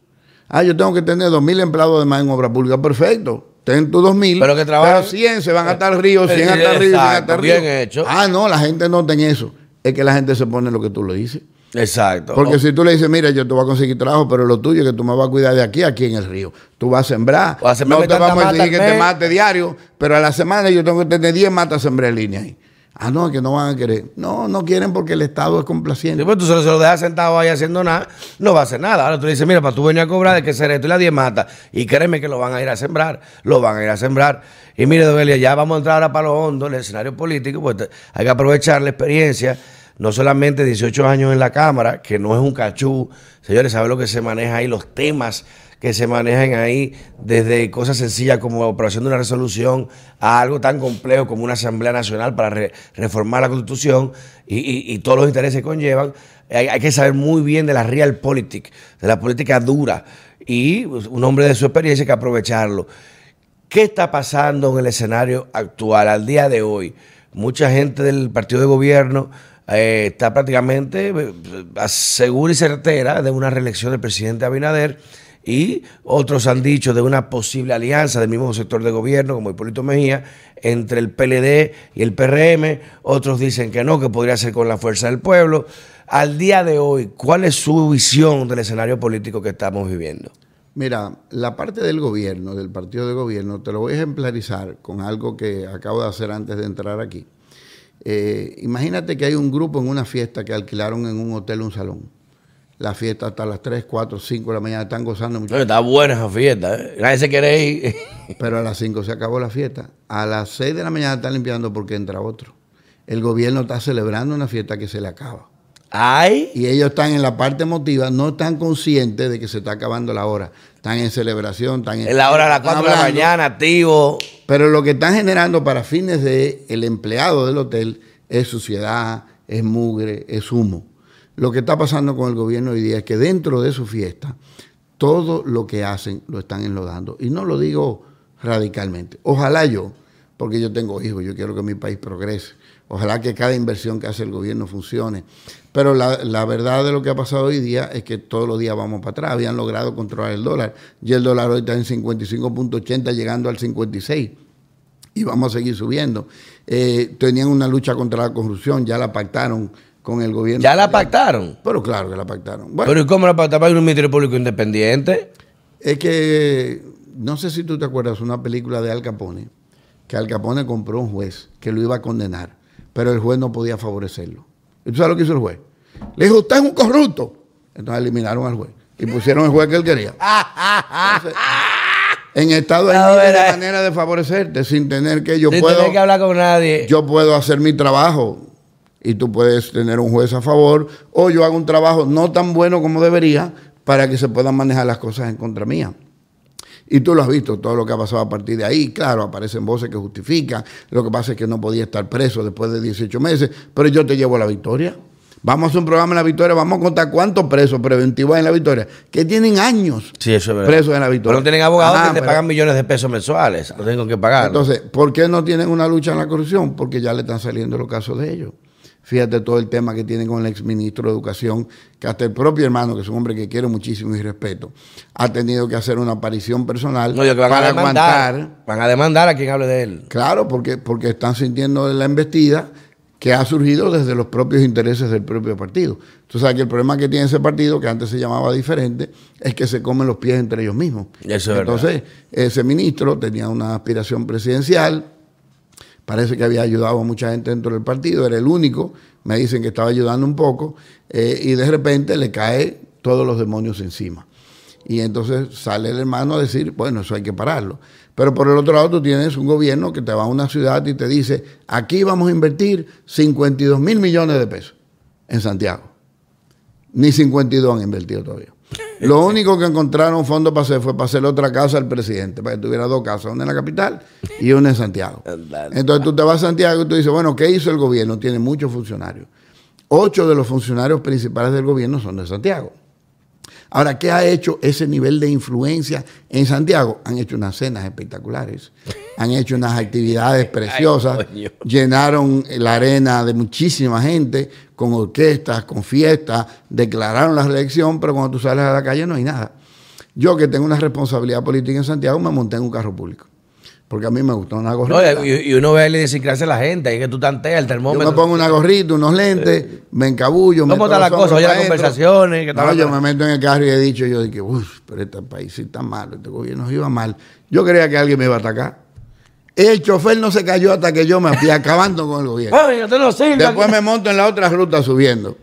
[0.49, 2.81] Ah, yo tengo que tener dos mil empleados de más en obra pública.
[2.81, 3.54] Perfecto.
[3.65, 4.39] Ten tus dos mil.
[4.39, 6.95] Pero que trabajen- Pero 100 se van a estar ríos, 100 a estar ríos, 100
[6.95, 7.61] a Exacto, estar ríos.
[7.61, 8.05] bien hecho.
[8.07, 9.51] Ah, no, la gente no en eso.
[9.83, 11.41] Es que la gente se pone lo que tú le dices.
[11.73, 12.33] Exacto.
[12.35, 14.59] Porque O- si tú le dices, mira, yo te voy a conseguir trabajo, pero lo
[14.59, 16.53] tuyo es que tú me vas a cuidar de aquí aquí en el río.
[16.77, 17.57] Tú vas a sembrar.
[17.59, 20.31] O a sembrar no te vamos a exigir que te mate diario, pero a la
[20.31, 22.55] semana yo tengo que tener 10 matas sembré en línea ahí.
[22.97, 24.05] Ah, no, que no van a querer.
[24.15, 26.19] No, no quieren porque el Estado es complaciente.
[26.19, 28.07] Después tú se lo, se lo dejas sentado ahí haciendo nada,
[28.39, 29.03] no va a hacer nada.
[29.03, 30.89] Ahora tú le dices, mira, para tú venir a cobrar de que ser esto y
[30.89, 31.45] la 10 mata.
[31.73, 34.43] Y créeme que lo van a ir a sembrar, lo van a ir a sembrar.
[34.77, 37.75] Y mire, Dobelia, ya vamos a entrar ahora para lo hondo, el escenario político, pues
[38.13, 39.57] hay que aprovechar la experiencia,
[39.97, 43.09] no solamente 18 años en la Cámara, que no es un cachú.
[43.41, 44.67] Señores, ¿saben lo que se maneja ahí?
[44.67, 45.45] Los temas
[45.79, 49.87] que se manejan ahí, desde cosas sencillas como la aprobación de una resolución
[50.19, 54.11] a algo tan complejo como una Asamblea Nacional para re- reformar la Constitución
[54.47, 56.13] y, y- todos los intereses que conllevan.
[56.49, 60.05] Hay, hay que saber muy bien de la realpolitik, de la política dura.
[60.47, 62.87] Y un hombre de su experiencia hay que aprovecharlo.
[63.67, 66.93] ¿Qué está pasando en el escenario actual, al día de hoy?
[67.33, 69.29] Mucha gente del partido de gobierno
[69.67, 71.33] eh, está prácticamente eh,
[71.87, 74.99] segura y certera de una reelección del presidente Abinader
[75.45, 79.83] y otros han dicho de una posible alianza del mismo sector de gobierno, como Hipólito
[79.83, 80.23] Mejía,
[80.55, 82.79] entre el PLD y el PRM.
[83.03, 85.67] Otros dicen que no, que podría ser con la fuerza del pueblo.
[86.07, 90.31] Al día de hoy, ¿cuál es su visión del escenario político que estamos viviendo?
[90.73, 94.99] Mira, la parte del gobierno, del partido de gobierno, te lo voy a ejemplarizar con
[94.99, 97.25] algo que acabo de hacer antes de entrar aquí.
[98.03, 101.71] Eh, imagínate que hay un grupo en una fiesta que alquilaron en un hotel un
[101.71, 102.09] salón.
[102.77, 105.57] La fiesta hasta las 3, 4, 5 de la mañana están gozando mucho.
[105.57, 106.97] Está buena esa fiesta, ¿eh?
[106.99, 107.95] Nadie se quiere ir.
[108.39, 109.89] Pero a las 5 se acabó la fiesta.
[110.09, 112.53] A las 6 de la mañana están limpiando porque entra otro.
[113.07, 115.47] El gobierno está celebrando una fiesta que se le acaba.
[115.89, 116.51] Ay.
[116.53, 120.13] Y ellos están en la parte emotiva, no están conscientes de que se está acabando
[120.13, 120.51] la hora.
[120.75, 122.09] Están en celebración, están en...
[122.09, 124.17] Es la hora de las están 4 de la mañana, activo.
[124.45, 129.63] Pero lo que están generando para fines de el empleado del hotel es suciedad, es
[129.63, 130.85] mugre, es humo.
[131.35, 134.35] Lo que está pasando con el gobierno hoy día es que dentro de su fiesta,
[134.97, 137.17] todo lo que hacen lo están enlodando.
[137.19, 138.03] Y no lo digo
[138.41, 139.19] radicalmente.
[139.23, 139.91] Ojalá yo,
[140.37, 142.53] porque yo tengo hijos, yo quiero que mi país progrese.
[142.87, 145.23] Ojalá que cada inversión que hace el gobierno funcione.
[145.71, 148.59] Pero la, la verdad de lo que ha pasado hoy día es que todos los
[148.59, 149.31] días vamos para atrás.
[149.31, 150.75] Habían logrado controlar el dólar.
[151.01, 154.31] Y el dólar hoy está en 55.80, llegando al 56
[155.15, 156.27] y vamos a seguir subiendo.
[156.67, 159.71] Eh, tenían una lucha contra la corrupción, ya la pactaron
[160.05, 160.61] con el gobierno.
[160.61, 161.57] ¿Ya la pactaron?
[161.63, 162.75] Pero claro que la pactaron.
[162.75, 163.67] Bueno, Pero ¿y cómo la pactaron?
[163.67, 165.33] ¿Hay un Ministerio Público Independiente?
[165.79, 166.81] es que
[167.17, 169.49] no sé si tú te acuerdas una película de Al Capone,
[170.07, 172.55] que Al Capone compró un juez que lo iba a condenar,
[172.93, 174.45] pero el juez no podía favorecerlo.
[174.85, 175.59] ¿Y tú sabes lo que hizo el juez?
[176.15, 177.33] Le dijo, usted es un corrupto.
[177.73, 180.13] Entonces eliminaron al juez y pusieron el juez que él quería.
[181.15, 181.39] Entonces,
[182.35, 183.51] en Estado hay A miles ver, de eh.
[183.51, 185.77] maneras de favorecerte sin tener que yo Sin puedo...
[185.77, 186.85] tener que hablar con nadie.
[186.87, 188.39] yo puedo hacer mi trabajo
[189.05, 192.53] y tú puedes tener un juez a favor, o yo hago un trabajo no tan
[192.53, 195.93] bueno como debería para que se puedan manejar las cosas en contra mía.
[196.87, 198.93] Y tú lo has visto, todo lo que ha pasado a partir de ahí.
[198.93, 200.63] Claro, aparecen voces que justifican.
[200.91, 204.05] Lo que pasa es que no podía estar preso después de 18 meses, pero yo
[204.05, 204.95] te llevo a la victoria.
[205.41, 208.39] Vamos a hacer un programa en la victoria, vamos a contar cuántos presos preventivos hay
[208.39, 210.69] en la victoria, que tienen años Sí, eso es verdad.
[210.71, 211.33] presos en la victoria.
[211.33, 213.71] Pero no tienen abogados Ajá, que te pero- pagan millones de pesos mensuales.
[213.77, 214.47] No tengo que pagar.
[214.47, 216.75] entonces, ¿por qué no tienen una lucha en la corrupción?
[216.75, 218.51] Porque ya le están saliendo los casos de ellos.
[219.05, 221.67] Fíjate todo el tema que tienen con el exministro de Educación,
[221.99, 224.71] que hasta el propio hermano, que es un hombre que quiero muchísimo y respeto,
[225.13, 228.33] ha tenido que hacer una aparición personal no, que van a para demandar.
[228.33, 228.63] aguantar.
[228.65, 230.05] Van a demandar a quien hable de él.
[230.07, 232.71] Claro, porque, porque están sintiendo la embestida
[233.19, 235.99] que ha surgido desde los propios intereses del propio partido.
[236.27, 239.53] Tú sabes que el problema que tiene ese partido, que antes se llamaba diferente, es
[239.53, 241.07] que se comen los pies entre ellos mismos.
[241.21, 245.05] Eso es Entonces, ese ministro tenía una aspiración presidencial,
[246.05, 249.61] parece que había ayudado a mucha gente dentro del partido, era el único, me dicen
[249.61, 250.75] que estaba ayudando un poco,
[251.09, 254.25] eh, y de repente le cae todos los demonios encima.
[254.87, 257.79] Y entonces sale el hermano a decir, bueno, eso hay que pararlo.
[258.13, 260.85] Pero por el otro lado tú tienes un gobierno que te va a una ciudad
[260.85, 264.75] y te dice, aquí vamos a invertir 52 mil millones de pesos
[265.27, 265.83] en Santiago.
[266.93, 268.54] Ni 52 han invertido todavía.
[269.01, 272.55] Lo único que encontraron fondos para hacer fue para hacer otra casa al presidente, para
[272.55, 274.01] que tuviera dos casas, una en la capital
[274.39, 275.23] y una en Santiago.
[275.71, 278.17] Entonces tú te vas a Santiago y tú dices, bueno, ¿qué hizo el gobierno?
[278.19, 279.27] Tiene muchos funcionarios.
[279.87, 282.73] Ocho de los funcionarios principales del gobierno son de Santiago.
[283.75, 287.01] Ahora, ¿qué ha hecho ese nivel de influencia en Santiago?
[287.03, 288.71] Han hecho unas cenas espectaculares,
[289.17, 291.27] han hecho unas actividades preciosas,
[291.65, 298.31] llenaron la arena de muchísima gente, con orquestas, con fiestas, declararon la reelección, pero cuando
[298.31, 299.51] tú sales a la calle no hay nada.
[300.13, 303.27] Yo que tengo una responsabilidad política en Santiago me monté en un carro público
[303.87, 305.23] porque a mí me gustó una gorrita.
[305.25, 308.03] y, uno ve la idiosincrasia a la gente, ahí que tú tanteas el termómetro.
[308.03, 310.67] Yo me pongo una gorrita, unos lentes, me encabullo.
[310.67, 311.35] ¿Cómo está la cosa?
[311.35, 312.53] Oye las conversaciones.
[312.53, 315.21] no, yo me meto en el carro y he dicho, yo dije, uff, pero este
[315.21, 317.15] país sí está mal, este gobierno iba mal.
[317.49, 318.79] Yo creía que alguien me iba a atacar.
[319.55, 322.57] El chofer no se cayó hasta que yo me fui acabando con el gobierno.
[322.59, 325.37] Ay, no Después me monto en la otra ruta subiendo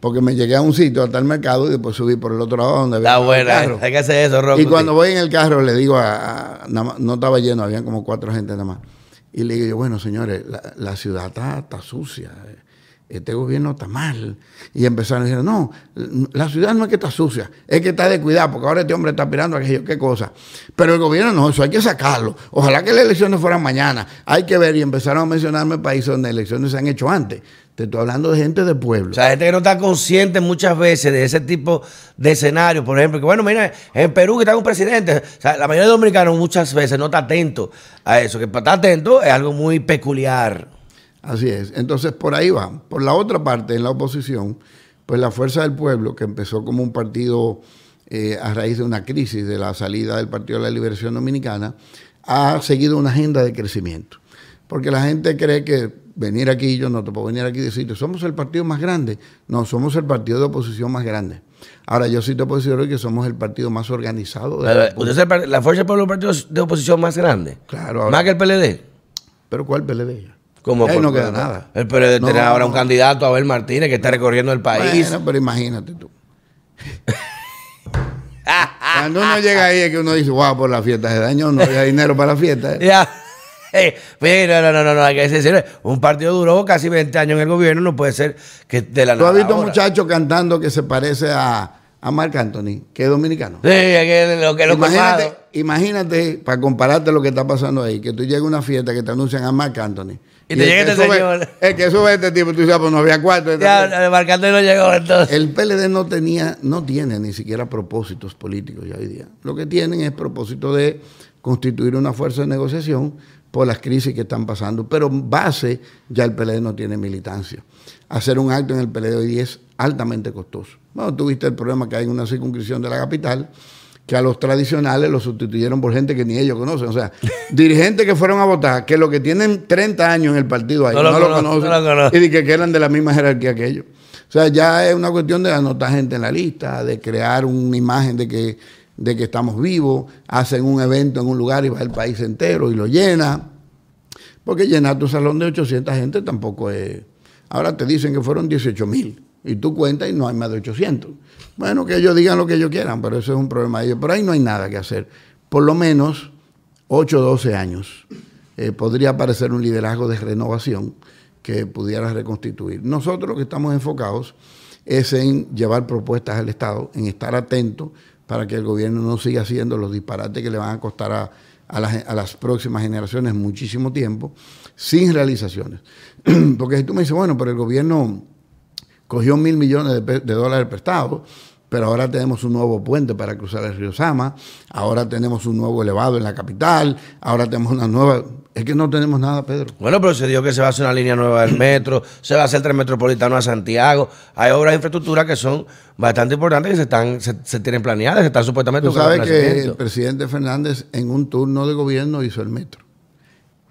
[0.00, 2.58] porque me llegué a un sitio hasta el mercado y después subí por el otro
[2.58, 3.78] lado donde había buena, carro.
[3.80, 4.60] hay que hacer eso, Rocco.
[4.60, 8.32] Y cuando voy en el carro le digo a, no estaba lleno, habían como cuatro
[8.32, 8.78] gente nada más.
[9.36, 10.44] Y le digo yo, bueno, señores,
[10.76, 12.30] la, ciudad está, está, sucia,
[13.06, 14.38] este gobierno está mal.
[14.72, 15.70] Y empezaron a decir, no,
[16.32, 18.94] la ciudad no es que está sucia, es que está de cuidado, porque ahora este
[18.94, 20.32] hombre está aspirando a aquello, qué cosa.
[20.74, 22.34] Pero el gobierno no, eso hay que sacarlo.
[22.52, 24.06] Ojalá que las elecciones fueran mañana.
[24.24, 27.42] Hay que ver, y empezaron a mencionarme países donde elecciones se han hecho antes.
[27.76, 29.10] Te estoy hablando de gente de pueblo.
[29.10, 31.82] O sea, gente que no está consciente muchas veces de ese tipo
[32.16, 32.82] de escenario.
[32.82, 35.18] Por ejemplo, que bueno, mira, en Perú que está un presidente.
[35.18, 37.70] O sea, la mayoría de dominicanos muchas veces no está atento
[38.02, 38.38] a eso.
[38.38, 40.68] Que para estar atento es algo muy peculiar.
[41.20, 41.74] Así es.
[41.76, 42.82] Entonces, por ahí va.
[42.88, 44.58] Por la otra parte, en la oposición,
[45.04, 47.60] pues la Fuerza del Pueblo, que empezó como un partido
[48.08, 51.74] eh, a raíz de una crisis de la salida del Partido de la Liberación Dominicana,
[52.22, 54.16] ha seguido una agenda de crecimiento.
[54.68, 57.94] Porque la gente cree que venir aquí, yo no te puedo venir aquí y decirte,
[57.94, 59.18] somos el partido más grande.
[59.46, 61.42] No, somos el partido de oposición más grande.
[61.86, 64.62] Ahora, yo sí te puedo decir hoy que somos el partido más organizado.
[64.62, 67.58] De la, ¿Usted es la Fuerza por los partidos de oposición más grande?
[67.66, 68.10] Claro.
[68.10, 68.80] ¿Más que el PLD?
[69.48, 70.32] ¿Pero cuál PLD?
[70.62, 71.70] Como Ahí no queda nada.
[71.74, 75.08] El PLD tiene ahora un candidato, Abel Martínez, que está recorriendo el país.
[75.10, 76.10] Bueno, pero imagínate tú.
[78.98, 81.62] Cuando uno llega ahí es que uno dice, wow, por la fiesta de daño no
[81.62, 82.74] hay dinero para la fiesta.
[82.74, 82.78] ¿eh?
[82.80, 83.08] Ya.
[84.18, 87.42] Pero no, no, no, no, hay que decir, un partido duró casi 20 años en
[87.42, 88.36] el gobierno, no puede ser
[88.66, 89.18] que de la nada.
[89.18, 93.08] ¿Tú has visto un muchacho cantando que se parece a, a Marc Anthony, que es
[93.08, 93.58] dominicano?
[93.62, 98.12] Sí, que lo que lo imagínate, imagínate, para compararte lo que está pasando ahí, que
[98.12, 100.18] tú llegas a una fiesta que te anuncian a Marc Anthony.
[100.48, 101.48] Y, te llega este señor.
[101.60, 103.58] El que sube este tipo, tú dices, pues no había cuatro.
[103.58, 105.34] Ya, Marc Anthony no llegó entonces.
[105.34, 109.26] El PLD no tenía, no tiene ni siquiera propósitos políticos ya hoy día.
[109.42, 111.00] Lo que tienen es propósito de
[111.42, 113.14] constituir una fuerza de negociación
[113.56, 114.86] por las crisis que están pasando.
[114.86, 117.64] Pero base, ya el PLD no tiene militancia.
[118.10, 120.72] Hacer un acto en el PLD hoy es altamente costoso.
[120.92, 123.48] Bueno, tuviste el problema que hay en una circunscripción de la capital,
[124.04, 126.88] que a los tradicionales los sustituyeron por gente que ni ellos conocen.
[126.88, 127.10] O sea,
[127.50, 130.94] dirigentes que fueron a votar, que los que tienen 30 años en el partido ahí
[130.94, 133.86] no, lo, conocen, y que eran de la misma jerarquía que ellos.
[134.28, 137.74] O sea, ya es una cuestión de anotar gente en la lista, de crear una
[137.74, 138.58] imagen de que
[138.96, 142.70] de que estamos vivos, hacen un evento en un lugar y va el país entero
[142.70, 143.50] y lo llena.
[144.44, 147.02] Porque llenar tu salón de 800 gente tampoco es...
[147.48, 150.58] Ahora te dicen que fueron 18 mil y tú cuentas y no hay más de
[150.58, 151.10] 800.
[151.56, 153.98] Bueno, que ellos digan lo que ellos quieran, pero eso es un problema de ellos.
[154.00, 155.08] Pero ahí no hay nada que hacer.
[155.48, 156.32] Por lo menos
[156.88, 158.06] 8 o 12 años
[158.56, 160.94] eh, podría aparecer un liderazgo de renovación
[161.42, 162.82] que pudiera reconstituir.
[162.82, 164.34] Nosotros lo que estamos enfocados
[164.84, 167.90] es en llevar propuestas al Estado, en estar atentos
[168.26, 171.12] para que el gobierno no siga haciendo los disparates que le van a costar
[171.68, 174.34] a, las, próximas generaciones muchísimo tiempo,
[174.74, 175.80] sin realizaciones.
[176.58, 178.24] Porque si tú me dices, bueno, pero el gobierno
[179.06, 181.22] cogió mil millones de, de dólares prestados,
[181.68, 184.34] pero ahora tenemos un nuevo puente para cruzar el río Sama,
[184.70, 188.24] ahora tenemos un nuevo elevado en la capital, ahora tenemos una nueva...
[188.54, 189.74] Es que no tenemos nada, Pedro.
[189.78, 192.34] Bueno, pero se dijo que se va a hacer una línea nueva del metro, se
[192.34, 194.08] va a hacer el tren metropolitano a Santiago.
[194.34, 195.66] Hay obras de infraestructura que son
[195.98, 198.88] bastante importantes que se están se, tienen planeadas, que están supuestamente...
[198.88, 202.82] Tú sabes que el presidente Fernández en un turno de gobierno hizo el metro.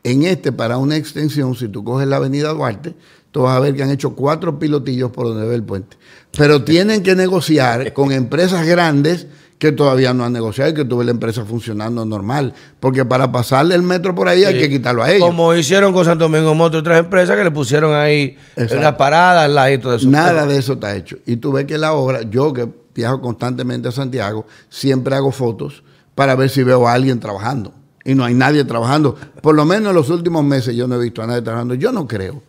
[0.04, 2.94] En este, para una extensión, si tú coges la avenida Duarte,
[3.36, 5.98] tú vas a ver que han hecho cuatro pilotillos por donde ve el puente.
[6.38, 9.28] Pero tienen que negociar con empresas grandes
[9.60, 12.54] que todavía no han negociado y que tuve la empresa funcionando normal.
[12.80, 15.28] Porque para pasarle el metro por ahí hay que quitarlo a ellos.
[15.28, 18.38] Como hicieron con Santo Domingo Moto y otras empresas que le pusieron ahí
[18.72, 20.10] una parada al ladito de eso.
[20.10, 21.18] Nada de eso está hecho.
[21.26, 25.84] Y tú ves que la obra, yo que viajo constantemente a Santiago, siempre hago fotos
[26.16, 27.74] para ver si veo a alguien trabajando.
[28.06, 29.18] Y no hay nadie trabajando.
[29.42, 31.74] Por lo menos en los últimos meses yo no he visto a nadie trabajando.
[31.74, 32.42] Yo no creo.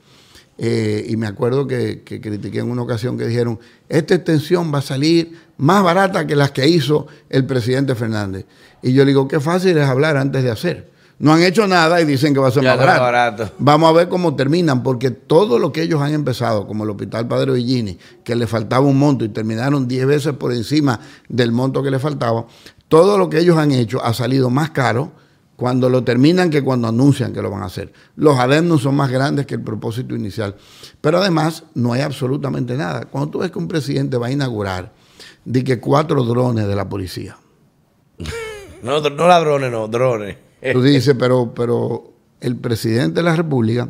[0.59, 4.79] Eh, y me acuerdo que, que, critiqué en una ocasión que dijeron, esta extensión va
[4.79, 8.47] a salir más barata que las que hizo el presidente Fernández.
[8.83, 10.97] Y yo le digo, qué fácil es hablar antes de hacer.
[11.19, 13.51] No han hecho nada y dicen que va a ser más barato.
[13.59, 17.27] Vamos a ver cómo terminan, porque todo lo que ellos han empezado, como el Hospital
[17.27, 21.83] Padre Villini, que le faltaba un monto y terminaron 10 veces por encima del monto
[21.83, 22.47] que le faltaba,
[22.89, 25.13] todo lo que ellos han hecho ha salido más caro
[25.57, 27.93] cuando lo terminan que cuando anuncian que lo van a hacer.
[28.15, 30.55] Los ademnos son más grandes que el propósito inicial.
[31.01, 33.07] Pero además no hay absolutamente nada.
[33.07, 34.93] Cuando tú ves que un presidente va a inaugurar,
[35.45, 37.39] di que cuatro drones de la policía.
[38.83, 40.37] No, no ladrones, no, drones.
[40.73, 43.89] Tú dices, pero, pero el presidente de la República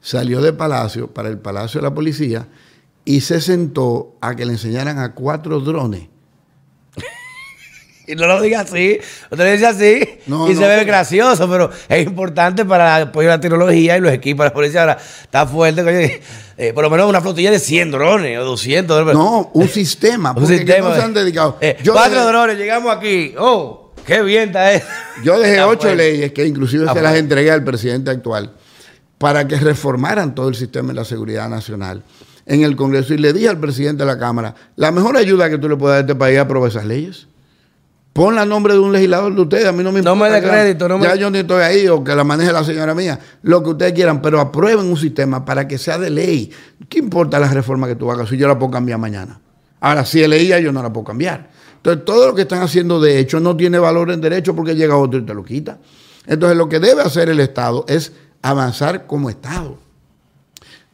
[0.00, 2.48] salió de Palacio para el Palacio de la Policía
[3.04, 6.08] y se sentó a que le enseñaran a cuatro drones.
[8.10, 8.98] Y no lo diga así,
[9.30, 13.96] usted lo dice así y se ve gracioso, pero es importante para apoyar la tecnología
[13.96, 14.80] y los equipos de la policía.
[14.80, 16.22] Ahora está fuerte,
[16.56, 19.14] eh, por lo menos una flotilla de 100 drones o 200 drones.
[19.14, 20.32] No, un sistema.
[20.36, 20.88] un sistema.
[20.88, 21.56] No se han dedicado.
[21.60, 23.34] Eh, cuatro drones, llegamos aquí.
[23.38, 24.86] Oh, Qué bien está eso.
[25.24, 28.52] Yo dejé ocho leyes que inclusive se las entregué al presidente actual
[29.18, 32.02] para que reformaran todo el sistema de la seguridad nacional
[32.46, 35.58] en el Congreso y le dije al presidente de la Cámara, la mejor ayuda que
[35.58, 37.28] tú le puedes dar a este país es aprobar esas leyes.
[38.12, 40.16] Pon la nombre de un legislador de ustedes, a mí no me importa.
[40.16, 41.04] No me dé crédito, no me...
[41.04, 43.92] Ya yo ni estoy ahí o que la maneje la señora mía, lo que ustedes
[43.92, 46.50] quieran, pero aprueben un sistema para que sea de ley.
[46.88, 49.40] ¿Qué importa la reforma que tú hagas si yo la puedo cambiar mañana?
[49.80, 51.50] Ahora, si es ley, yo no la puedo cambiar.
[51.76, 54.96] Entonces, todo lo que están haciendo de hecho no tiene valor en derecho porque llega
[54.96, 55.78] otro y te lo quita.
[56.26, 59.78] Entonces, lo que debe hacer el Estado es avanzar como Estado.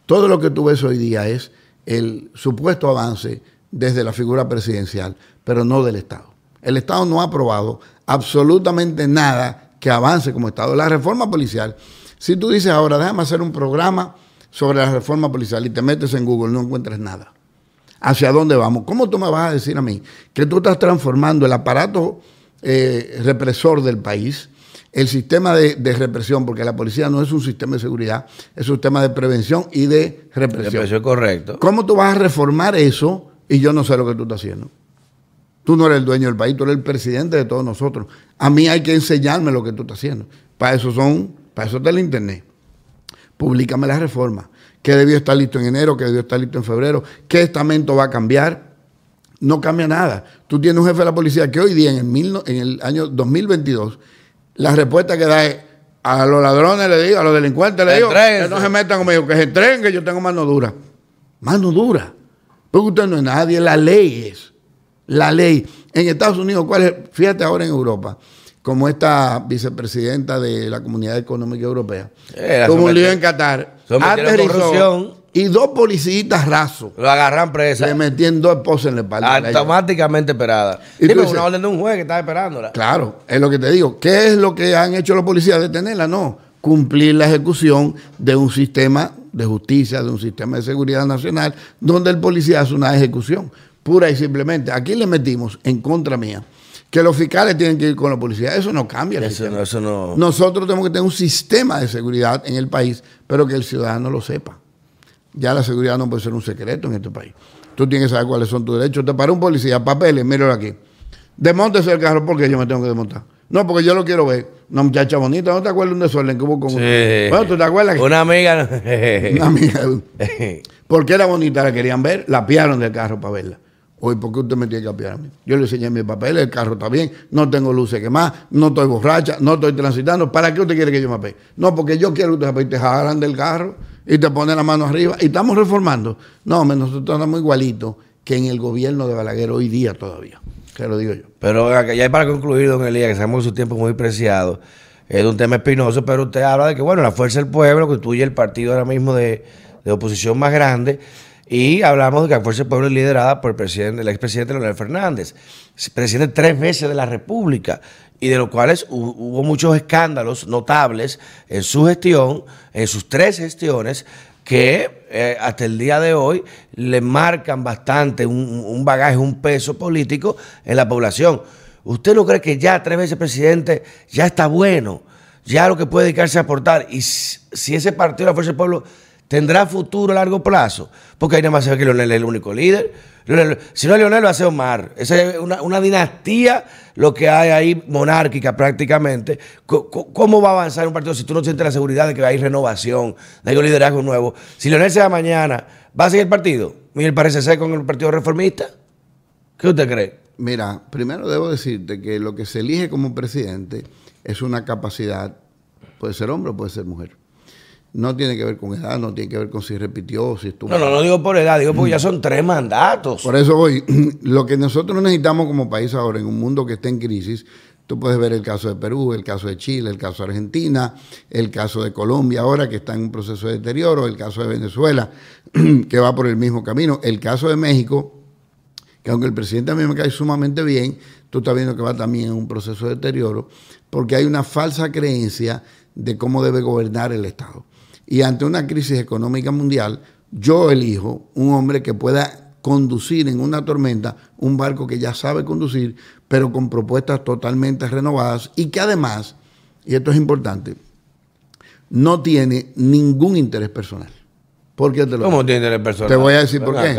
[0.05, 1.51] Todo lo que tú ves hoy día es
[1.87, 3.43] el supuesto avance
[3.73, 6.36] desde la figura presidencial, pero no del Estado.
[6.67, 10.75] El Estado no ha aprobado absolutamente nada que avance como Estado.
[10.75, 11.77] La reforma policial,
[12.19, 14.17] si tú dices ahora, déjame hacer un programa
[14.51, 17.33] sobre la reforma policial y te metes en Google, no encuentras nada
[18.01, 18.83] hacia dónde vamos.
[18.85, 20.03] ¿Cómo tú me vas a decir a mí
[20.35, 22.21] que tú estás transformando el aparato
[22.63, 24.49] eh, represor del país,
[24.93, 28.77] el sistema de, represión, porque la policía no es un sistema de seguridad, es un
[28.77, 30.73] sistema de prevención y de represión.
[30.73, 31.59] Represión correcto.
[31.61, 34.69] ¿Cómo tú vas a reformar eso y yo no sé lo que tú estás haciendo?
[35.67, 38.07] Tú no eres el dueño del país, tú eres el presidente de todos nosotros.
[38.39, 40.25] A mí hay que enseñarme lo que tú estás haciendo.
[40.57, 42.45] Para eso son, para eso está el internet.
[43.37, 44.49] Públicame la reforma
[44.81, 48.05] que debió estar listo en enero, que debió estar listo en febrero, qué estamento va
[48.05, 48.77] a cambiar.
[49.41, 50.25] No cambia nada.
[50.47, 53.09] Tú tienes un jefe de la policía que hoy día, en el, en el año
[53.09, 53.99] 2022,
[54.55, 55.57] la respuesta que da es
[56.05, 59.27] a los ladrones le digo, a los delincuentes le digo, que no se metan conmigo,
[59.27, 60.73] que se entreguen, que yo tengo mano dura.
[61.41, 62.15] Mano dura.
[62.71, 64.53] Porque usted no es nadie, la ley es.
[65.07, 65.67] La ley.
[65.93, 66.95] En Estados Unidos, ¿cuál es?
[67.13, 68.19] Fíjate ahora en Europa
[68.67, 72.11] como esta vicepresidenta de la Comunidad Económica Europea,
[72.67, 76.91] como un lío en Qatar, aterrizó y dos policías rasos.
[76.97, 77.87] Lo agarran presa.
[77.87, 79.37] Le metían dos esposas en la espalda.
[79.37, 80.81] Automáticamente esperada.
[80.99, 82.73] Y una orden de un juez que está esperándola.
[82.73, 84.01] Claro, es lo que te digo.
[84.01, 85.61] ¿Qué es lo que han hecho los policías?
[85.61, 86.39] Detenerla, no.
[86.61, 92.11] Cumplir la ejecución de un sistema de justicia, de un sistema de seguridad nacional, donde
[92.11, 93.53] el policía hace una ejecución
[93.87, 94.73] pura y simplemente.
[94.73, 96.43] Aquí le metimos en contra mía
[96.91, 98.57] que los fiscales tienen que ir con la policía.
[98.57, 99.25] Eso no cambia.
[99.25, 103.55] eso, no, Nosotros tenemos que tener un sistema de seguridad en el país, pero que
[103.55, 104.59] el ciudadano lo sepa.
[105.35, 107.33] Ya la seguridad no puede ser un secreto en este país.
[107.77, 109.05] Tú tienes que saber cuáles son tus derechos.
[109.05, 110.75] Te para un policía, papeles, míralo aquí.
[111.37, 113.23] Desmontese el carro porque yo me tengo que desmontar.
[113.49, 114.49] No, porque yo lo quiero ver.
[114.69, 116.77] Una muchacha bonita, ¿no te acuerdas un desorden que hubo con sí.
[116.77, 118.01] Bueno, ¿tú te acuerdas?
[118.01, 118.69] Una amiga.
[119.33, 119.81] una amiga.
[120.89, 123.59] porque era bonita, la querían ver, la piaron del carro para verla.
[123.99, 125.31] Hoy, ¿por qué usted me tiene que apiar a mí?
[125.47, 128.87] Yo le enseñé mi papel, el carro está bien, no tengo luces quemadas, no estoy
[128.87, 130.31] borracha, no estoy transitando.
[130.31, 131.35] ¿Para qué usted quiere que yo me apee?
[131.57, 133.77] No, porque yo quiero que usted te jalan del carro
[134.07, 135.17] y te ponen la mano arriba.
[135.19, 136.19] Y estamos reformando.
[136.45, 140.43] No, nosotros andamos igualito que en el gobierno de Balaguer hoy día todavía.
[140.77, 141.23] Que lo digo yo.
[141.39, 144.61] Pero ya para concluir, don Elías, que sabemos su tiempo muy preciado,
[145.09, 148.23] es un tema espinoso, pero usted habla de que, bueno, la fuerza del pueblo constituye
[148.23, 149.47] el partido ahora mismo de,
[149.85, 151.01] de oposición más grande
[151.47, 154.53] y hablamos de que la Fuerza del Pueblo es liderada por el, presidente, el expresidente
[154.53, 155.35] Leonel Fernández,
[155.95, 157.81] presidente tres veces de la República,
[158.19, 164.07] y de los cuales hubo muchos escándalos notables en su gestión, en sus tres gestiones,
[164.45, 166.45] que eh, hasta el día de hoy
[166.75, 171.43] le marcan bastante un, bagaje, un peso político en la población.
[171.85, 175.03] ¿Usted no cree que ya tres veces presidente ya está bueno?
[175.45, 176.87] Ya lo que puede dedicarse a aportar.
[176.91, 178.85] Y si ese partido, la Fuerza del Pueblo,
[179.29, 180.91] ¿tendrá futuro a largo plazo?
[181.19, 182.93] Porque ahí nada más se ve que Leonel es el único líder.
[183.73, 184.93] Si no Leonel, lo hace Omar.
[184.97, 186.65] Esa es una, dinastía
[186.95, 189.39] lo que hay ahí, monárquica prácticamente.
[189.67, 192.39] ¿Cómo va a avanzar un partido si tú no sientes la seguridad de que hay
[192.39, 194.35] renovación, de que hay un liderazgo nuevo?
[194.57, 195.67] Si Leonel se va mañana,
[195.99, 196.75] ¿va a seguir el partido?
[196.95, 198.67] Miguel parece ser con el Partido Reformista.
[199.59, 200.21] ¿Qué usted cree?
[200.39, 203.85] Mira, primero debo decirte que lo que se elige como presidente
[204.23, 205.37] es una capacidad,
[205.99, 207.17] puede ser hombre o puede ser mujer.
[207.97, 210.69] No tiene que ver con edad, no tiene que ver con si repitió, si estuvo.
[210.69, 213.23] No, no, no digo por edad, digo porque ya son tres mandatos.
[213.23, 213.83] Por eso voy.
[214.21, 217.47] Lo que nosotros necesitamos como país ahora, en un mundo que está en crisis,
[217.87, 220.95] tú puedes ver el caso de Perú, el caso de Chile, el caso de Argentina,
[221.31, 224.49] el caso de Colombia ahora que está en un proceso de deterioro, el caso de
[224.49, 225.11] Venezuela
[225.89, 228.13] que va por el mismo camino, el caso de México,
[229.03, 230.99] que aunque el presidente a mí me cae sumamente bien,
[231.31, 233.49] tú estás viendo que va también en un proceso de deterioro,
[233.89, 235.63] porque hay una falsa creencia
[235.95, 237.65] de cómo debe gobernar el Estado.
[238.07, 240.01] Y ante una crisis económica mundial,
[240.31, 245.45] yo elijo un hombre que pueda conducir en una tormenta un barco que ya sabe
[245.45, 245.97] conducir,
[246.29, 249.37] pero con propuestas totalmente renovadas y que además,
[249.85, 250.75] y esto es importante,
[251.91, 254.09] no tiene ningún interés personal.
[254.75, 255.25] ¿Por qué te lo?
[255.25, 256.09] ¿Cómo tiene el personal?
[256.11, 256.91] Te voy a decir por qué.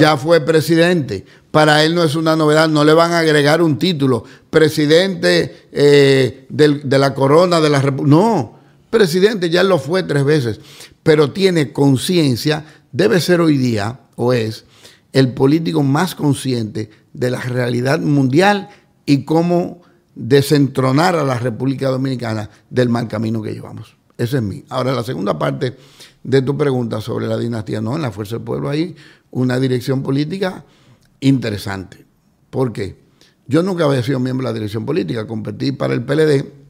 [0.00, 1.24] ya fue presidente.
[1.50, 4.24] Para él no es una novedad, no le van a agregar un título.
[4.50, 8.14] Presidente eh, del- de la corona de la República.
[8.16, 8.53] No,
[8.94, 10.60] presidente ya lo fue tres veces,
[11.02, 14.64] pero tiene conciencia, debe ser hoy día, o es,
[15.12, 18.68] el político más consciente de la realidad mundial
[19.04, 19.82] y cómo
[20.14, 23.96] desentronar a la República Dominicana del mal camino que llevamos.
[24.16, 24.64] Ese es mí.
[24.68, 25.76] Ahora, la segunda parte
[26.22, 28.94] de tu pregunta sobre la dinastía, no, en la Fuerza del Pueblo hay
[29.32, 30.64] una dirección política
[31.18, 32.06] interesante.
[32.50, 32.96] ¿Por qué?
[33.48, 36.63] Yo nunca había sido miembro de la dirección política, competí para el PLD,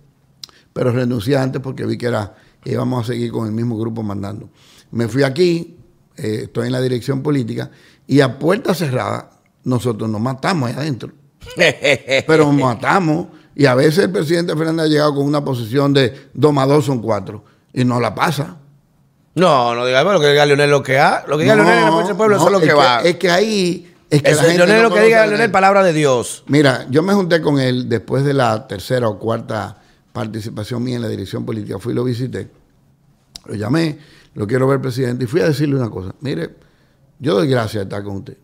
[0.75, 4.51] pero renuncié antes porque vi que era, íbamos a seguir con el mismo grupo mandando.
[4.91, 5.79] Me fui aquí,
[6.17, 7.71] eh, estoy en la dirección política,
[8.07, 9.31] y a puerta cerrada
[9.63, 11.13] nosotros nos matamos ahí adentro.
[12.27, 16.29] Pero nos matamos, y a veces el presidente Fernández ha llegado con una posición de
[16.35, 18.57] 2 más 2 son 4, y no la pasa.
[19.37, 21.25] No, no digamos lo que diga Leonel lo que ha.
[21.29, 23.01] Lo que diga No, Leonel en la del Pueblo, no, eso es lo que, va.
[23.01, 23.95] Es que ahí...
[24.11, 26.43] Es que Leonel no lo que diga Leonel, palabra de Dios.
[26.49, 29.84] Mira, yo me junté con él después de la tercera o cuarta
[30.15, 31.81] participación mía en la dirección política.
[31.81, 32.49] Fui y lo visité.
[33.47, 33.99] Lo llamé,
[34.35, 36.15] lo quiero ver presidente, y fui a decirle una cosa.
[36.21, 36.55] Mire,
[37.19, 38.39] yo doy gracias de estar con usted.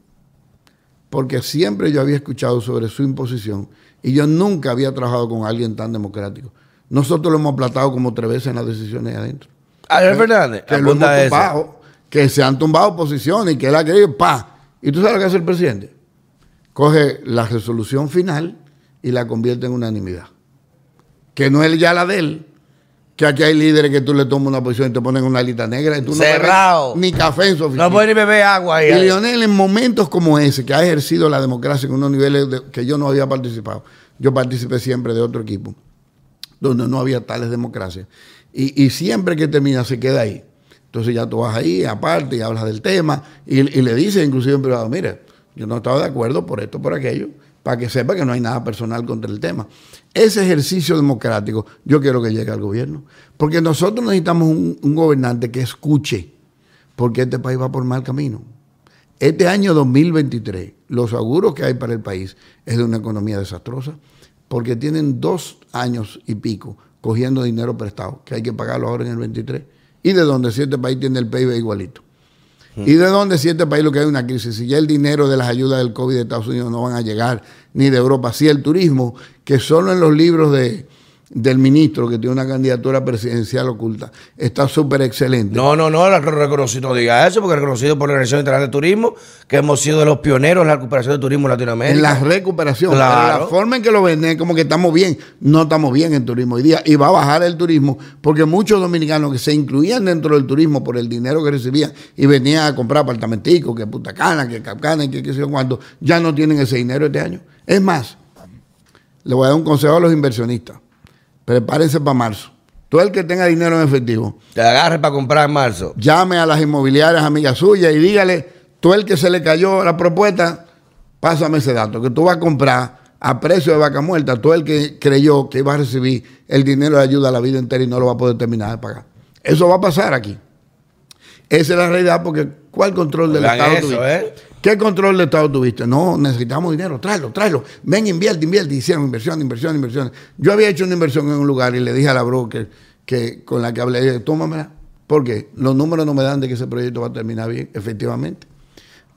[1.08, 3.68] Porque siempre yo había escuchado sobre su imposición
[4.02, 6.52] y yo nunca había trabajado con alguien tan democrático.
[6.88, 9.48] Nosotros lo hemos aplatado como tres veces en las decisiones adentro.
[9.88, 13.84] Ariel Fernández, Que lo hemos tumbado, que se han tumbado posiciones y que él ha
[13.84, 14.56] querido, pa.
[14.82, 15.94] ¿Y tú sabes lo que hace el presidente?
[16.72, 18.56] Coge la resolución final
[19.02, 20.29] y la convierte en unanimidad.
[21.34, 22.46] Que no es ya la de él,
[23.16, 25.66] que aquí hay líderes que tú le tomas una posición y te ponen una lista
[25.66, 26.94] negra y tú no Cerrado.
[26.94, 27.84] bebes ni café en su oficina.
[27.84, 28.90] No puede ni beber agua ahí.
[28.92, 32.62] Y Lionel, en momentos como ese, que ha ejercido la democracia en unos niveles de-
[32.72, 33.84] que yo no había participado,
[34.18, 35.74] yo participé siempre de otro equipo,
[36.60, 38.06] donde no había tales democracias.
[38.52, 40.42] Y, y siempre que termina se queda ahí.
[40.86, 44.54] Entonces ya tú vas ahí, aparte, y hablas del tema, y, y le dices inclusive
[44.56, 45.20] en privado, mire,
[45.54, 47.28] yo no estaba de acuerdo por esto, por aquello,
[47.62, 49.66] para que sepa que no hay nada personal contra el tema.
[50.14, 53.04] Ese ejercicio democrático yo quiero que llegue al gobierno,
[53.36, 56.32] porque nosotros necesitamos un, gobernante que escuche,
[56.96, 58.42] porque este país va por mal camino.
[59.18, 63.94] Este año 2023, los auguros que hay para el país es de una economía desastrosa,
[64.48, 69.12] porque tienen dos años y pico cogiendo dinero prestado, que hay que pagarlo ahora en
[69.12, 69.62] el 23.
[70.02, 72.02] ¿Y de dónde si este país tiene el PIB igualito?
[72.76, 74.56] ¿Y de dónde si este país lo que hay una crisis?
[74.56, 77.00] Si ya el dinero de las ayudas del COVID de Estados Unidos no van a
[77.00, 77.42] llegar,
[77.74, 79.14] ni de Europa, si el turismo,
[79.44, 80.86] que solo en los libros de,
[81.32, 85.54] del ministro, que tiene una candidatura presidencial oculta, está súper excelente.
[85.54, 88.72] No, no, no, el reconocido, no diga eso, porque reconocido por la Organización Internacional de
[88.72, 89.14] Turismo,
[89.46, 91.96] que hemos sido de los pioneros en la recuperación del turismo en Latinoamérica.
[91.96, 92.94] En la recuperación.
[92.94, 93.44] Claro.
[93.44, 95.16] La forma en que lo venden, como que estamos bien.
[95.40, 96.82] No estamos bien en turismo hoy día.
[96.84, 100.82] Y va a bajar el turismo porque muchos dominicanos que se incluían dentro del turismo
[100.82, 105.08] por el dinero que recibían y venían a comprar apartamenticos, que Punta Cana, que Capcana,
[105.08, 107.40] que qué sé yo cuánto, ya no tienen ese dinero este año.
[107.66, 108.18] Es más,
[109.22, 110.76] le voy a dar un consejo a los inversionistas.
[111.50, 112.48] Prepárense para marzo.
[112.88, 115.94] Todo el que tenga dinero en efectivo, Te agarre para comprar en marzo.
[115.96, 118.48] llame a las inmobiliarias amigas suyas y dígale,
[118.78, 120.66] tú el que se le cayó la propuesta,
[121.18, 124.62] pásame ese dato, que tú vas a comprar a precio de vaca muerta, tú el
[124.62, 127.88] que creyó que iba a recibir el dinero de ayuda a la vida entera y
[127.88, 129.06] no lo va a poder terminar de pagar.
[129.42, 130.38] Eso va a pasar aquí.
[131.48, 134.06] Esa es la realidad porque ¿cuál control del Estado eso?
[134.06, 134.34] ¿eh?
[134.60, 135.86] ¿Qué control del Estado tuviste?
[135.86, 137.64] No, necesitamos dinero, tráelo, tráelo.
[137.82, 138.74] Ven, invierte, invierte.
[138.74, 140.12] Hicieron inversión, inversión, inversión.
[140.36, 142.68] Yo había hecho una inversión en un lugar y le dije a la broker
[143.06, 144.70] que, con la que hablé, tómamela,
[145.06, 148.46] Porque los números no me dan de que ese proyecto va a terminar bien, efectivamente.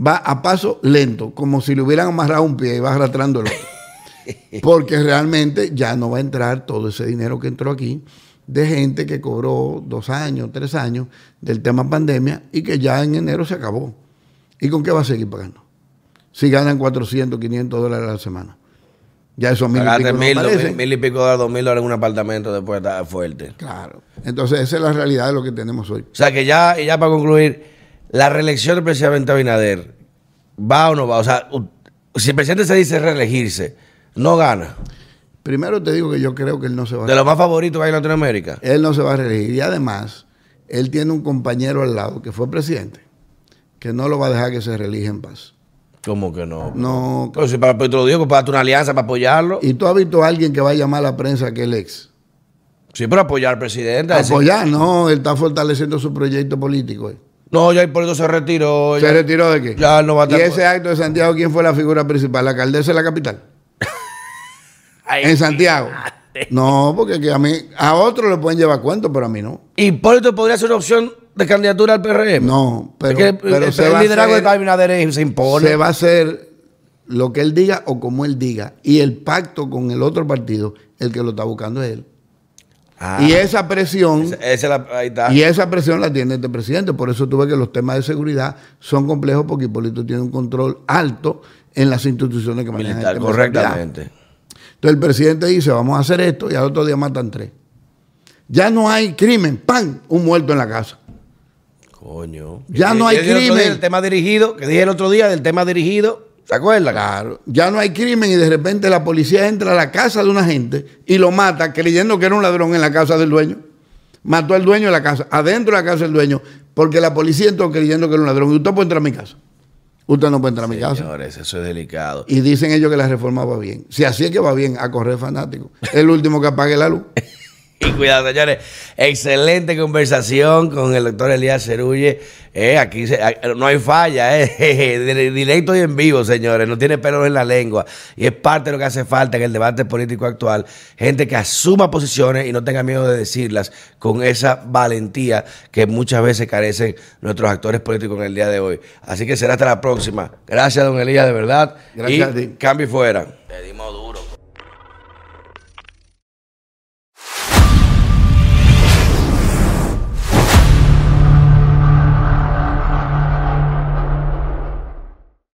[0.05, 3.47] Va a paso lento, como si le hubieran amarrado un pie y va arrastrando el
[3.47, 3.59] otro.
[4.61, 8.01] Porque realmente ya no va a entrar todo ese dinero que entró aquí
[8.47, 11.07] de gente que cobró dos años, tres años
[11.41, 14.03] del tema pandemia y que ya en enero se acabó.
[14.60, 15.64] ¿Y con qué va a seguir pagando?
[16.32, 18.58] Si ganan 400, 500 dólares a la semana.
[19.36, 21.86] Ya esos mil y pico mil, mil, mil y pico dólares, dos mil dólares en
[21.88, 23.54] un apartamento después está fuerte.
[23.58, 24.04] Claro.
[24.24, 26.01] Entonces esa es la realidad de lo que tenemos hoy.
[26.01, 27.66] O sea que ya, y ya para concluir,
[28.12, 29.95] la reelección del presidente Abinader,
[30.60, 31.18] ¿va o no va?
[31.18, 31.49] O sea,
[32.16, 33.76] si el presidente se dice reelegirse,
[34.16, 34.76] no gana.
[35.41, 37.38] Primero te digo que yo creo que él no se va a De los más
[37.38, 38.60] favoritos que hay en Latinoamérica.
[38.62, 39.56] Él no se va a reelegir.
[39.56, 40.28] Y además,
[40.68, 43.01] él tiene un compañero al lado que fue presidente,
[43.84, 45.55] que no lo va a dejar que se reelija en paz.
[46.05, 46.71] ¿Cómo que no?
[46.73, 47.31] No.
[47.34, 49.59] Pero si para, pero te lo digo, para darte una alianza, para apoyarlo.
[49.61, 51.73] Y tú has visto a alguien que va a llamar a la prensa que el
[51.73, 52.09] ex.
[52.93, 54.13] Sí, pero apoyar al presidente.
[54.13, 57.09] decir, Apoyar, no, él está fortaleciendo su proyecto político.
[57.09, 57.17] eh.
[57.51, 58.95] no, ya por eso se retiró.
[58.95, 59.75] ¿Se ya- retiró de qué?
[59.75, 62.45] Ya no va a Y estar- ese acto de Santiago, ¿quién fue la figura principal?
[62.45, 63.43] ¿La alcaldesa de la capital?
[65.05, 65.89] Ay, En Santiago.
[66.51, 69.59] No, porque que a mí, a otros le pueden llevar cuentos, pero a mí no.
[69.75, 72.45] Hipólito podría ser una opción de candidatura al PRM.
[72.45, 75.13] No, pero, es que el- pero el, se el va a liderazgo hacer- de Abinader
[75.13, 75.67] se impone.
[75.67, 76.49] se va a hacer
[77.07, 78.73] lo que él diga o como él diga.
[78.84, 82.05] Y el pacto con el otro partido, el que lo está buscando es él.
[82.99, 85.34] Ah, Y esa presión, esa- esa es la- ahí está.
[85.34, 86.93] y esa presión la tiene este presidente.
[86.93, 90.79] Por eso tuve que los temas de seguridad son complejos porque Hipólito tiene un control
[90.88, 91.41] alto
[91.73, 93.36] en las instituciones que manejan Militar, seguridad.
[93.36, 94.01] correctamente.
[94.75, 97.51] Entonces el presidente dice, vamos a hacer esto, y al otro día matan tres.
[98.47, 99.99] Ya no hay crimen, ¡pam!
[100.09, 100.99] Un muerto en la casa.
[102.04, 102.64] Coño.
[102.68, 103.72] Ya no hay el otro día crimen.
[103.72, 106.93] El tema dirigido, que dije el otro día del tema dirigido, ¿se acuerdan?
[106.93, 110.30] Claro, ya no hay crimen y de repente la policía entra a la casa de
[110.30, 113.58] una gente y lo mata creyendo que era un ladrón en la casa del dueño.
[114.24, 116.41] Mató al dueño de la casa, adentro de la casa del dueño,
[116.74, 118.51] porque la policía entró creyendo que era un ladrón.
[118.51, 119.38] Y usted puede entrar a mi casa.
[120.06, 120.95] Usted no puede entrar a mi casa.
[120.95, 122.26] Señores, eso es delicado.
[122.28, 123.86] Y dicen ellos que la reforma va bien.
[123.89, 125.72] Si así es que va bien, a correr fanático.
[125.93, 127.04] El último que apague la luz.
[127.88, 128.59] Y cuidado, señores.
[128.95, 132.21] Excelente conversación con el doctor Elías Cerulle.
[132.53, 133.19] Eh, aquí se-
[133.55, 134.47] no hay falla, eh.
[134.99, 136.67] Dire- directo y en vivo, señores.
[136.67, 137.86] No tiene pelos en la lengua.
[138.15, 140.65] Y es parte de lo que hace falta en el debate político actual.
[140.97, 146.21] Gente que asuma posiciones y no tenga miedo de decirlas con esa valentía que muchas
[146.23, 148.79] veces carecen nuestros actores políticos en el día de hoy.
[149.01, 150.31] Así que será hasta la próxima.
[150.47, 151.75] Gracias, don Elías, de verdad.
[151.95, 152.55] Gracias y a ti.
[152.59, 153.25] cambio y fuera.
[153.49, 154.03] Le dimos duro.